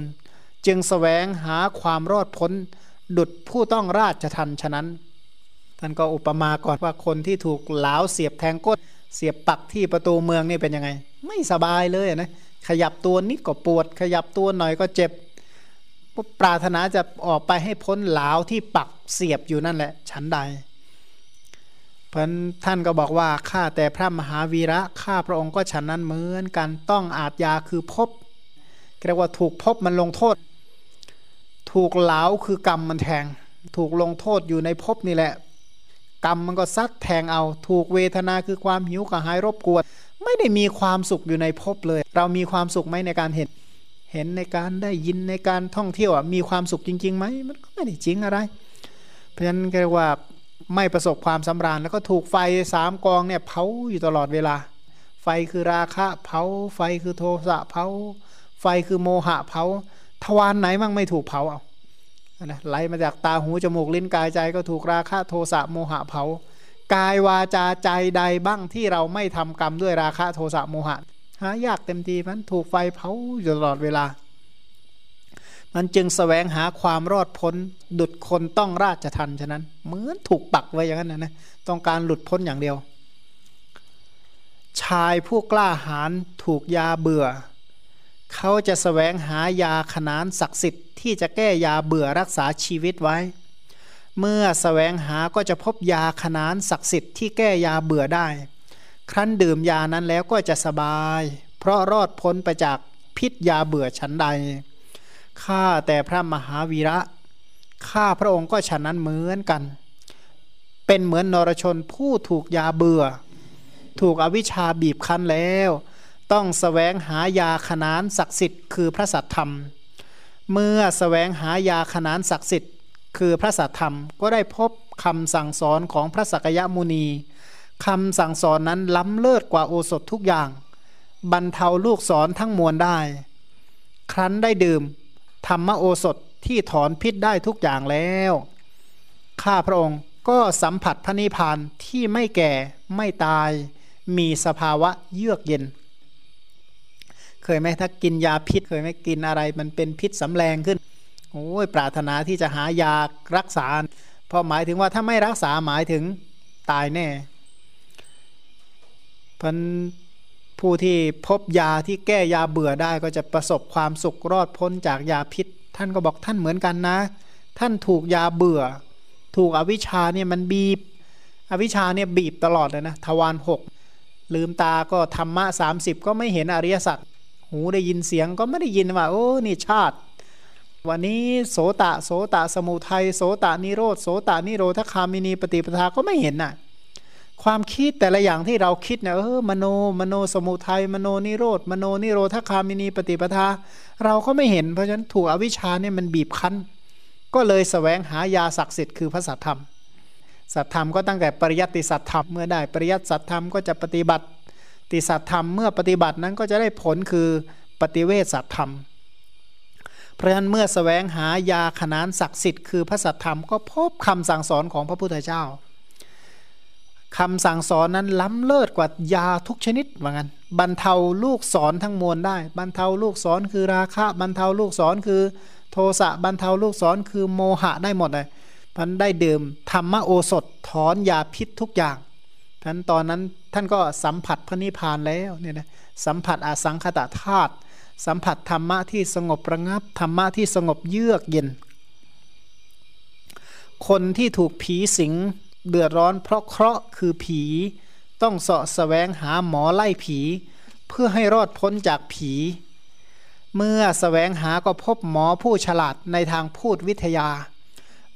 [0.66, 2.52] จึงสแสวงหาความรอดพ้น
[3.18, 4.88] ดุดผู้ต้องราชทันฉะนั้น
[5.80, 8.78] ท่านก็อุปมาก่อนว่าคนที่ถูกเหลาเสียบแทงก้น
[9.16, 10.90] เสียบปักที่ประตูเมืองนี่เป็นยังไง
[11.28, 12.30] ไม่สบายเลยนะ
[12.68, 15.12] ขยับตัวนิดก็ปวด ขยับตัวหน่อยก็เจ็บ
[16.42, 20.40] ปรารถนาจะออกไปให้พ้นเหลาที่ปักเสียบอยู่นั่นแหละฉันใด
[22.08, 22.22] เพราะ
[22.66, 28.10] ท่านก็บอกว่าข้าแต่พระมหาวีระข้าพระองค์ก็ฉันนั้นเหมือนกันต้องอาจยาคือพบ
[29.08, 30.36] เรียกว่าถูกพบมันลงโทษ
[31.74, 33.26] ถูกเหลาคือกรรมมันแทง
[33.78, 35.34] ถูกลงโทษอยู่ในภพนี่แหละ
[36.26, 39.84] กรรมมันก็ซัดแทงเอา ถูกเวทนาคือความหิวกระหายรบกวน
[40.24, 43.50] ไม่ได้มีความสุขอยู่ในภพเลย เรามีความสุขไหมในการเห็น
[44.14, 48.38] เห็นในการได้ยินในการท่องเที่ยวมีความสุขจริงๆไหมมันก็ไม่ได้จริงอะไร
[49.32, 50.08] เพราะฉะนั้นเรียกว่า
[50.76, 52.36] ไม่ประสบความสำราญแล้วก็ถูกไฟ
[52.74, 54.56] สามกองเนี่ยเผาอยู่ตลอดเวลา
[55.24, 56.42] ไฟคือราคะเผา
[56.76, 57.86] ไฟคือโทสะเผา
[58.62, 59.64] ไฟคือโมหะเผา
[60.24, 61.60] ทวารไหนมั่งไม่ถูกเผาเอา
[62.46, 66.24] นะไหลมาจากตาหูจมูกลิ้นกายใจก็ถูกราคะโทสะโมหะเผา
[66.94, 70.98] กายวาจาใจใดบ้างที่เราไม่ทำกรรมด้วยราคะโทสะโมหะ
[71.42, 74.06] หายากเต็มทีมันถูกไฟเผาอยู่ตลอดเวลา
[75.76, 77.56] มันจึงสแสวงหาความรอดพ้น
[78.00, 81.34] ดุดคนต้องราชทันฉะนั้น เหมือนถูกปักไว้อย่างนั้นนะนะ
[81.68, 82.76] ต้องการหลุดพ้นอย่างเดียว
[84.82, 86.12] ชายผู้กล้าหาญ
[86.44, 87.26] ถูกยาเบื่อ
[88.34, 93.18] เขาจะสแสวงหายาขนานศักดิ์สิทธิ์ที่จะแก้ยาเบื่อรักษาชีวิตไว้
[94.20, 98.28] เมื่อสแสวงหาก็จะพบยาขนานศักดิ์สิทธิ์ที่แก้ยาเบื่อได้
[99.12, 101.22] ครั้นดื่มยานั้นแล้วก็จะสบาย
[101.60, 102.78] เพราะรอดพ้นไปจาก
[103.18, 104.28] พิษยาเบื่อฉันใด
[105.44, 106.98] ข้าแต่พระมหาวีระ
[107.90, 109.62] ข้าพระองค์ก็ฉันนั้นเหมือนกัน
[110.88, 113.04] เป็นเหมือนนรชนผู้ถูกยาเบื่อ
[114.02, 115.72] ถูกอวิชชาบีบคั้นแล้ว
[116.34, 119.52] ต้องสแสวงหายาขนานศักดิ์สิทธิ์คือพระสัตธรรม
[120.52, 122.74] เมื่อสแสวงหายาขนานศักดิ์สิทธิ์
[123.18, 124.72] คือพระสัตธรรมก็ได้พบ
[125.04, 127.06] คำสั่งสอนของพระสักยมุนี
[127.86, 130.50] คำสั่งสอนนั้นล้ำเลิศกว่าโอสถทุกอย่าง
[131.32, 132.98] บรรเทาลูกสอนทั้งมวลได้
[134.12, 134.82] ครั้นได้ดื่ม
[135.48, 138.34] ธรรมโอสถที่ถอนพิษได้ทุกอย่างแล้ว
[139.42, 142.52] ข้าพระองค์ก็สัมผัสพระนิพพานที่ไม่แก่
[142.96, 143.50] ไม่ตาย
[144.18, 145.64] มีสภาวะเยือกเย็น
[147.50, 150.78] เคยไหมถ้ากินยาพิษ เคยไหมกินอะไร มันเป็นพิษสำแรงขึ้น
[151.32, 152.94] โอ้ยปรารถนาที่จะหายา
[153.38, 153.68] รักษา
[154.28, 156.04] เพราะหมายถึงว่าถ้าไม่รักษาหมายถึง
[156.72, 157.08] ตายแน่
[159.42, 159.58] พัน
[160.60, 165.46] ผู้ที่พบยาที่แก้ยาเบื่อได้ก็จะประสบความสุขรอดพ้นจากยาพิษ
[165.78, 166.98] ท่านก็บอกท่านเหมือนกันนะ
[167.60, 168.62] ท่านถูกยาเบื่อ
[169.38, 170.80] ถูกอวิชชาเนี่ยมันบีบ
[171.52, 173.62] อวิชชาเนี่ยบีบตลอดเลยนะทวารหก
[174.34, 176.98] ลืมตาก็ธรรมะสามสิบก็ไม่เห็นอริยสัจ
[177.52, 179.96] หูได้ยินเสียงก็ไม่ได้ยินว่าโอ้นี่ชาติ
[180.90, 186.54] อันนี้โสตะโสตะสมุทัยโสตะนิโรธโสตะนิโรธคามินีปฏิปทาก็ไม่เห็นน่ะ
[187.44, 189.66] ความคิดแต่ละอย่างที่เราคิดเนี่ยเออมโน
[190.00, 193.48] มโนสมุทัยมโนนิโรธมโนนิโรธคามินีปฏิปทา
[194.04, 196.56] เราก็ไม่เห็นเพราะฉะนั้นถูกอวิชชาเนี่ยมันบีบคั้น
[197.36, 199.60] ก็เลยสแสวงหายาศักดิ์สิทธิ์คือพระสัทธรรม
[200.54, 204.26] สัทธรรมก็ตั้งแต่ปริยัติสัทธรรมเมื่อได้ปริยัติสัทธรรมก็จะปฏิบัติ
[204.92, 207.28] ติสัตธรรมเมื่อปฏิบัตินั้นก็จะได้ผลคือ
[207.82, 208.72] ปฏิเวสสัตธรรม
[210.16, 215.44] เพราะฉะนั้นเมื่อสแสวงหายาขนานศักดิ์สิทธิ์คือพระสัทธรรมก็พบคำสั่งสอนของพระพุทธเจ้า
[217.18, 225.22] คำสั่งสอนนั้นล้ำเลิศกว่ายาทุกชนิดว่างั้นบรรเทาลูกศรทั้งมวลได้ บรรเทาลูกศรคือราคะ บรรเทาลูกศรคือ
[225.72, 228.28] โทสะบรรเทาลูกศรคือโมหะได้หมดเลย
[228.78, 231.96] มันได้ดื่มธรรมโอสถถอนยาพิษทุกอย่าง
[232.64, 233.22] ท่านตอนนั้น
[233.54, 235.68] ท่านก็สัมผัสพระนิพพานแล้วเนี่ยนะ
[236.06, 237.54] สัมผัสอสังขตธาตุ
[238.06, 241.48] สัมผัสธรรมะที่สงบระงับธรรมะที่สงบเยือกเย็น
[243.88, 245.14] คนที่ถูกผีสิง
[245.70, 247.42] เดือดร้อนเพราะเคราะห์คือผี
[248.22, 250.20] ต้องเสาะแสวงหาหมอไล่ผี
[250.88, 252.34] เพื่อให้รอดพ้นจากผี
[253.56, 257.30] เมื่อสแสวงหาก็พบหมอผู้ฉลาดในทางพูดวิทยา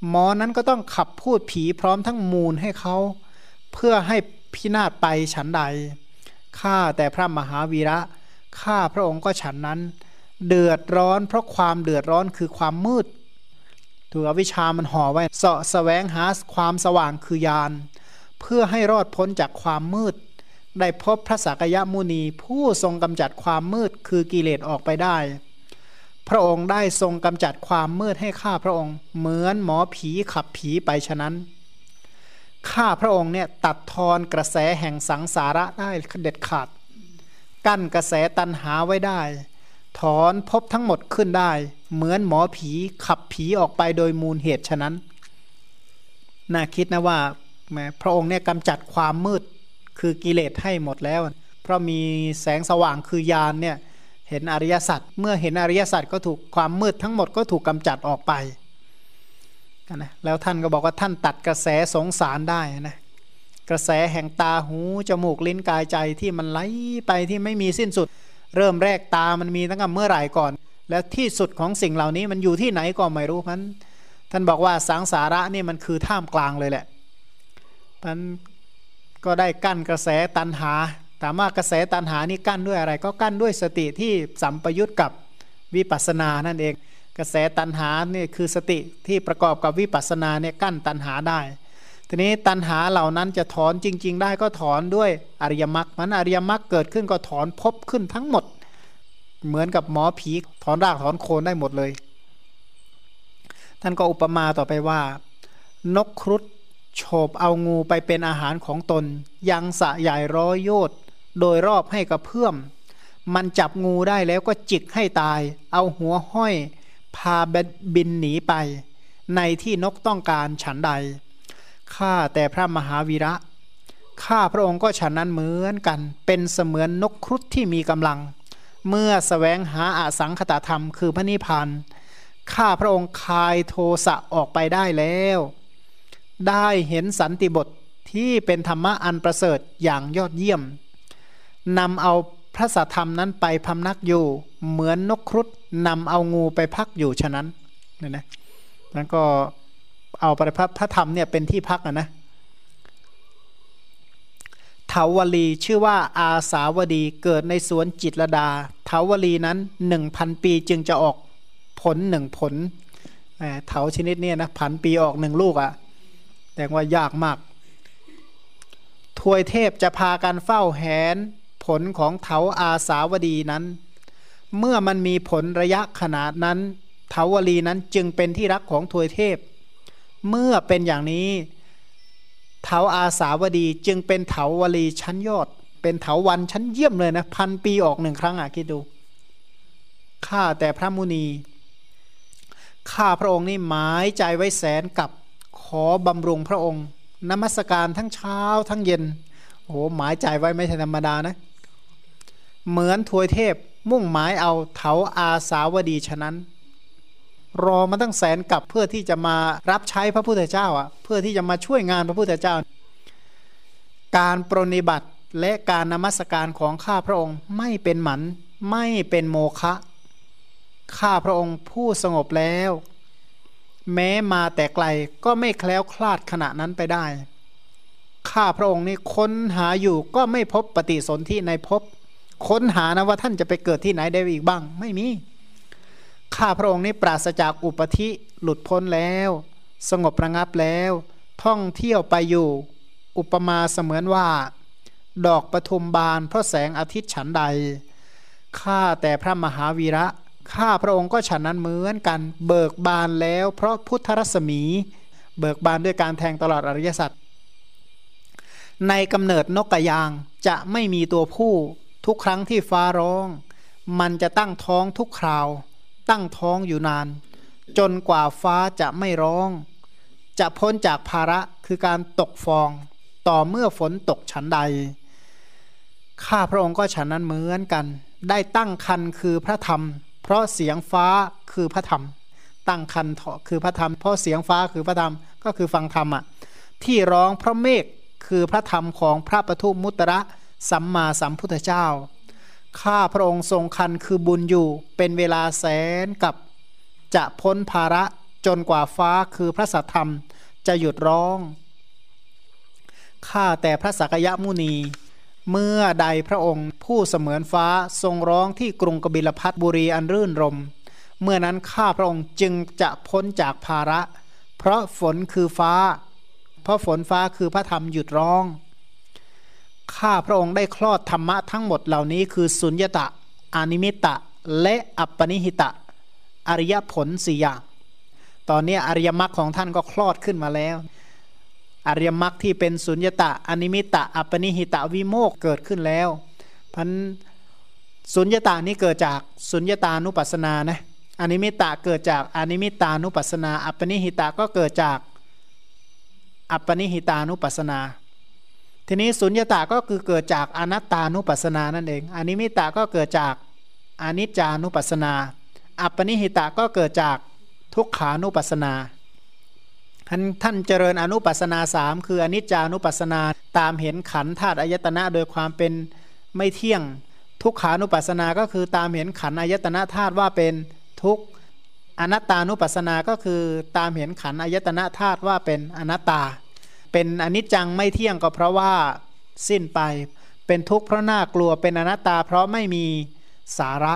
[0.10, 2.96] หมอนั้นก็ต้องขับพูดผีพร้อมทั้งมูลให้เขา
[3.74, 4.18] เพื่อให้
[4.54, 5.62] พินาศไปฉันใด
[6.60, 8.00] ข้าแต่พระมหาวีระ
[8.62, 9.80] ข้าพระองค์ก็ฉันนั้น
[10.48, 13.06] เดือดร้อนเพราะความเดือดร้อนคือความมืด
[14.12, 17.72] ถูกอวิชามันห่อไว้เสาะแสวงหาความสว่างคือยาน
[18.40, 20.16] เพื่อให้รอดพ้นจากความมืด
[20.80, 25.18] ได้พบพระสักยมุนีผู้ทรงกำจัดความมืดคือกิเลสออกไปได้
[26.30, 31.34] พระองค์ได้ทรงกำจัดความมืดให้ข้าพระองค์ เหมือนหมอผีขับผีไปฉะนั้น
[32.70, 35.90] ข้าพระองค์เนี่ยตัดทอนกระแสแห่งสังสาระได้
[36.22, 36.68] เด็ดขาด
[37.66, 39.22] กั้นกระแสตันหาไว้ได้
[40.00, 41.52] ถอนพบทั้งหมดขึ้นได้
[41.94, 42.72] เหมือนหมอผี
[43.06, 44.94] ขับผีออกไปโดยมูลเหตุฉะนั้น
[46.54, 47.18] น่าคิดนะว่า
[47.72, 49.42] แม้พระองค์เนี่ยกำจัดความมืด
[50.00, 51.22] คือกิเลสให้หมดแล้ว
[51.62, 52.00] เพราะมี
[52.42, 53.78] แสงสว่างคือยานเนี่ย
[54.30, 58.34] เห็นอริยสัจเมื่อเห็นอริยสัจก็ถูกความมืดทั้งหมดก็ถูกกำจัดออกไป
[60.04, 62.96] นะแล้วท่านก็บอกว่าท่านตัดกระแสสงสารได้นะ
[63.70, 66.60] กระแสแห่งตาหูจมูกลิ้นกายใจที่มันไหล
[67.08, 68.08] ไปที่ไม่มีสิ้นสุด
[68.58, 70.52] เริ่มแรกตามันมีตั้งแต่เมื่อไหร่ก่อน
[70.90, 73.62] แล้วที่สุดของสิ่งเหล่านี้มันอยู่ที่ไหนก็ไม่รู้พัน
[74.32, 76.86] ท่านบอกว่าสังสาระนี่มันคือท่ามกลางเลยแหละ
[78.04, 78.20] พัน
[79.26, 80.74] ก็ได้กั้นกระแสตันหา
[81.22, 85.12] ถามว่ากระแสตันหานี่กั้นด้วยอะไร ก็กั้นด้วยสติที่สัมปยุตกับ
[85.76, 86.74] วิปัสสนานั่นเอง
[87.22, 91.40] ระแสตันหาเนี่ยคือสติที่ประกอบกับวิปัสสนาเนี่ยกั้นตันหาได้
[92.08, 95.10] ทีนี้ตันหาเหล่านั้นจะถอนจริง ๆ ได้ก็ถอนด้วย
[95.42, 98.44] อริยมรรคมันอริยมรรคเกิดขึ้นก็ถอนพบขึ้นทั้งหมด
[99.48, 100.32] เหมือนกับหมอผี
[100.64, 101.92] ถอนรากถอนโคนได้หมดเลย
[103.82, 105.02] ท่านก็อุปมาต่อไปว่า
[105.96, 106.44] นกครุฑ
[106.96, 109.04] โฉบเอางูไปเป็นอาหารของตน
[109.50, 110.92] ยังสะใหญ่ร้อยโยด
[111.40, 112.56] โดยรอบให้กระเพื่อม
[113.34, 115.40] มันจับงูได้แล้วก็จิกให้ตาย
[115.74, 116.54] เอาหัวห้อย
[117.16, 117.38] พา
[117.96, 118.54] บินหนีไป
[119.36, 120.92] ในที่นกต้องการฉันใด
[121.96, 123.34] ข้าแต่พระมหาวีระ
[124.24, 128.20] ข้าพระองค์ก็ฉันนั้นเหมือนกัน เป็นเสมือนนกครุฑที่มีกำลัง
[128.90, 131.68] เมื่อสแสวงหาอาสังขตธรรมคือพระนิพพาน
[132.54, 135.40] ข้าพระองค์คายโทสะออกไปได้แล้ว
[136.48, 137.68] ได้เห็นสันติบท
[138.12, 140.62] ที่เป็นธรรมะอันประเสริฐอย่างยอดเยี่ยม
[141.80, 142.14] นำเอา
[142.56, 144.24] พระสัทธรรมนั้นไปพำนักอยู่
[144.72, 145.48] เหมือนนกครุฑ
[145.88, 147.46] นำเอางูไปพักอยู่ฉะนั้น
[148.00, 148.26] เนี่ยนะ
[148.94, 149.22] แล้วก็
[150.22, 152.08] เอาไปริพัพระธรรมเนี่ยเป็นที่พักนะ
[154.90, 158.48] เถาวลีชื่อว่าอาสาวดีเกิดในสวนจิตรดา
[158.86, 161.16] เถาวลีนั้นหนึ่งพันปีจึงจะออก
[161.82, 162.54] ผลหนึ่งผล
[163.68, 165.72] เถาชนิดนี้นะพันปีออกหนึ่งลูกอะ่ะ
[166.56, 167.38] แต่ว่ายากมาก
[169.20, 170.84] ทวยเทพจะพากันเฝ้าแห
[171.16, 171.18] น
[171.66, 173.64] ผลของเถาอาสาวดีนั้น
[174.58, 176.60] เมื่อมันมีผลระยะขนาดนั้น
[177.12, 179.38] เถาวลีนั้นจึงเป็นที่รักของทวยเทพ
[180.30, 181.28] เมื่อเป็นอย่างนี้
[182.64, 185.48] เถาอาสาวดีจึงเป็นเถาวลีชั้นยอด
[185.82, 188.80] เป็นเถาวันชั้นเยี่ยมเลยนะพันปีออกหนึ่งครั้งอะคิดดู
[190.28, 191.26] ข้าแต่พระมุนี
[192.92, 195.10] ข้าพระองค์นี่หมายใจไว้แสนกับ
[195.62, 196.84] ขอบำรุงพระองค์
[197.30, 199.04] นมัสการทั้งเช้าทั้งเย็น
[199.66, 201.36] โอ้หมายใจไว้ไม่ใช่ธรรมดานะ
[202.70, 203.56] เหมือนทวยเทพ
[203.92, 206.36] มุ่งหมายเอาเถาอาสาวดีฉะนั้น
[207.64, 209.36] รอมาตั้งแสนกับเพื่อที่จะมา
[209.72, 212.56] รับใช้พระพุทธเจ้าอะเพื่อที่จะมาช่วยงานพระพุทธเจ้า
[214.18, 215.08] การปรนิบัติ
[215.40, 218.22] และการนมัสการของข้าพระองค์ไม่เป็นหมัน
[218.72, 219.74] ไม่เป็นโมฆะ
[221.00, 222.72] ข้าพระองค์ผู้สงบแล้ว
[223.94, 224.86] แม้มาแต่ไกล
[225.24, 227.06] ก็ไม่แคล้วคลาดขณะนั้นไปได้
[228.30, 231.82] ข้าพระองค์นี่ค้นหาอยู่ก็ไม่พบปฏิสนธิในภพ
[232.48, 235.08] ค้นหานะว่าท่านจะไปเกิดที่ไหนได้อีกบ้าง ไม่มี
[236.36, 238.10] ข้าพระองค์นี่ปราศจากอุปธิ
[238.42, 239.30] หลุดพ้นแล้ว
[239.90, 240.92] สงบระงับแล้ว
[241.44, 242.50] ท่องเที่ยวไปอยู่
[243.18, 244.28] อุปมาเสมือนว่า
[245.28, 247.42] ดอกปทุมบานเพราะแสงอาทิตย์ฉันใด
[248.60, 250.06] ข้าแต่พระมหาวีระ
[250.54, 254.62] ข้าพระองค์ก็ฉันนั้นเหมือนกัน เบิกบานแล้ว เพราะพุทธรัศมี
[255.40, 257.12] เบิกบานด้วยการแทงตลอดอริยสัจ
[258.90, 260.10] ในกำเนิดนกกระยาง
[260.48, 261.54] จะไม่มีตัวผู้
[262.06, 263.28] ทุกครั้งที่ฟ้าร้อง
[264.00, 265.48] มันจะตั้งท้องทุกคราว
[266.10, 267.08] ตั้งท้องอยู่นาน
[267.78, 269.50] จนกว่าฟ้าจะไม่ร้อง
[270.40, 272.70] จะพ้นจากภาระคือการตกฟอง
[273.28, 274.60] ต่อเมื่อฝนตกฉันใด
[276.26, 277.86] ข้าพระองค์ก็ฉันนั้นเหมือนกัน
[278.30, 279.82] ได้ตั้งคันคือพระธรรม
[280.24, 281.06] เพราะเสียงฟ้า
[281.52, 282.04] คือพระธรรม
[282.70, 283.08] ตั้งคัน
[283.48, 286.24] คือพระธรรม เพราะเสียงฟ้าคือพระธรรมก็คือฟังธรรมอะ
[286.84, 287.86] ที่ร้องเพราะเมฆ
[288.28, 290.20] คือพระธรรมของพระปทุมมุตระ
[290.70, 291.86] สัมมาสัมพุทธเจ้า
[292.82, 295.66] ข้าพระองค์ทรงคันคือบุญอยู่ เป็นเวลาแส
[296.06, 296.36] นกับ
[297.16, 298.04] จะพ้นภาระ
[298.46, 300.10] จนกว่าฟ้าคือพระสัทธรรม
[300.68, 301.38] จะหยุดร้อง
[303.30, 304.74] ข้าแต่พระสักยมุนี
[305.52, 307.68] เมื่อใดพระองค์ผู้เสมือนฟ้า
[308.02, 310.58] ทรงร้องที่กรุงกบิลพัทบุรีอันรื่นรม
[311.22, 314.02] เมื่อนั้นข้าพระองค์จึงจะพ้นจากภาระ
[314.58, 315.74] เพราะฝนคือฟ้า
[316.64, 318.44] เพราะฝนฟ้าคือพระธรรมหยุดร้อง
[319.98, 323.06] ข้าพระองค์ได้คลอดธรรมะทั้งหมดเหล่านี้คือสุญญตะ
[323.56, 324.16] อนิมิตะ
[324.62, 325.70] และอัปปนิหิตะ
[326.50, 327.60] อริยผลสี่อย่าง
[328.50, 330.76] ตอนนี้อริยมรรคของท่านก็คลอดขึ้นมาแล้ว
[331.88, 336.08] อริยมรรคที่เป็นสุญญตะอนิมิตตะ อัปปณิหิตะวิโมกข์เกิดขึ้นแล้ว
[336.76, 336.90] พัน
[338.14, 339.20] สุญญตานี้เกิดจาก
[339.52, 340.80] สุญญตานุปัสสนานะ
[341.20, 344.98] อนิมิตตะเกิดจากอนิมิตตานุปัสสนา อัปปณิหิตะก็เกิดจาก
[346.52, 347.80] อัปปณิหิตานุปัสสนา
[348.88, 353.34] ทีนี้สุญญตาก็คือเกิดจากอนัตตานุปัสสนานั่นเองอนิมิตตาก็เกิดจาก
[354.04, 355.14] อนิจจานุปัสสนา
[355.82, 357.18] อัปปนิหิตาก็เกิดจาก
[357.76, 358.74] ทุกขานุปัสสนา
[360.08, 363.22] ท่านท่านเจริญอนุปัสนาสามคืออนิจจานุปัสนา
[363.58, 365.72] ตามเห็นขันธาตุอายตนะโดยความเป็น
[366.36, 366.82] ไม่เที่ยง
[367.44, 370.54] ทุกขานุปัสนาก็คือตามเห็นขันอายตนะธาตุว่าเป็น
[371.04, 371.20] ทุก
[372.00, 373.42] อนัตตานุปัสสนาก็คือ
[373.78, 376.22] ตามเห็นขันอายตนะธาตุว่าเป็นอนัตตา
[376.92, 378.74] เป็นอนิจจังไม่เที่ยงก็เพราะว่า
[379.48, 379.80] สิ้นไป
[380.48, 382.86] เป็นทุกข์เพราะน่ากลัวเป็นอนัตตาเพราะไม่มี
[383.58, 383.96] สาระ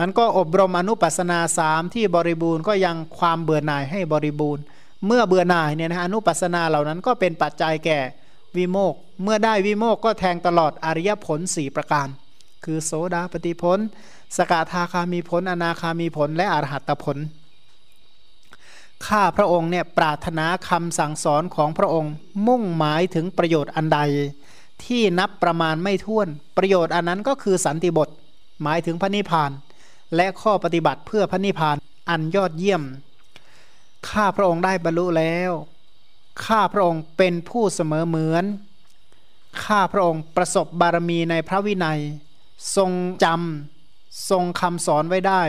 [0.00, 4.62] มันก็อบรมอนุปัสนาสามที่บริบูรณ์ก็ยังความเบื่อหน่ายให้บริบูรณ์
[5.06, 8.00] เมื่อเบื่อหน่ายเนี่ยนะอนุปัสนาเหล่านั้นก็เป็นปัจจัยแก่
[8.56, 12.08] วิโมก เมื่อได้วิโมกก็แทงตลอดอริยผลสี่ประการ
[12.64, 13.78] คือโสดาปฏิผล
[14.36, 17.16] สกทาคามีผล อนาคามีผลและอรหัตผล
[19.06, 22.12] ข้าพระองค์เนี่ยปรารถนาคำสั่งสอนของพระองค์
[22.46, 24.00] มุ่งหมายถึงประโยชน์อันใด
[24.84, 28.08] ที่นับประมาณไม่ถ้วน ประโยชน์อันนั้นก็คือสันติบท
[28.62, 29.50] หมายถึงพระนิพพาน
[30.16, 31.76] และข้อปฏิบัติเพื่อพระนิพพาน
[32.10, 32.82] อันยอดเยี่ยม
[34.10, 35.52] ข้าพระองค์ได้บรรลุแล้ว
[36.46, 38.44] ข้าพระองค์เป็นผู้เสมอเหมือน
[39.64, 42.00] ข้าพระองค์ประสบบารมีในพระวินัย
[42.76, 42.90] ทรง
[43.24, 45.42] จำทรงคำสอนไว้ได้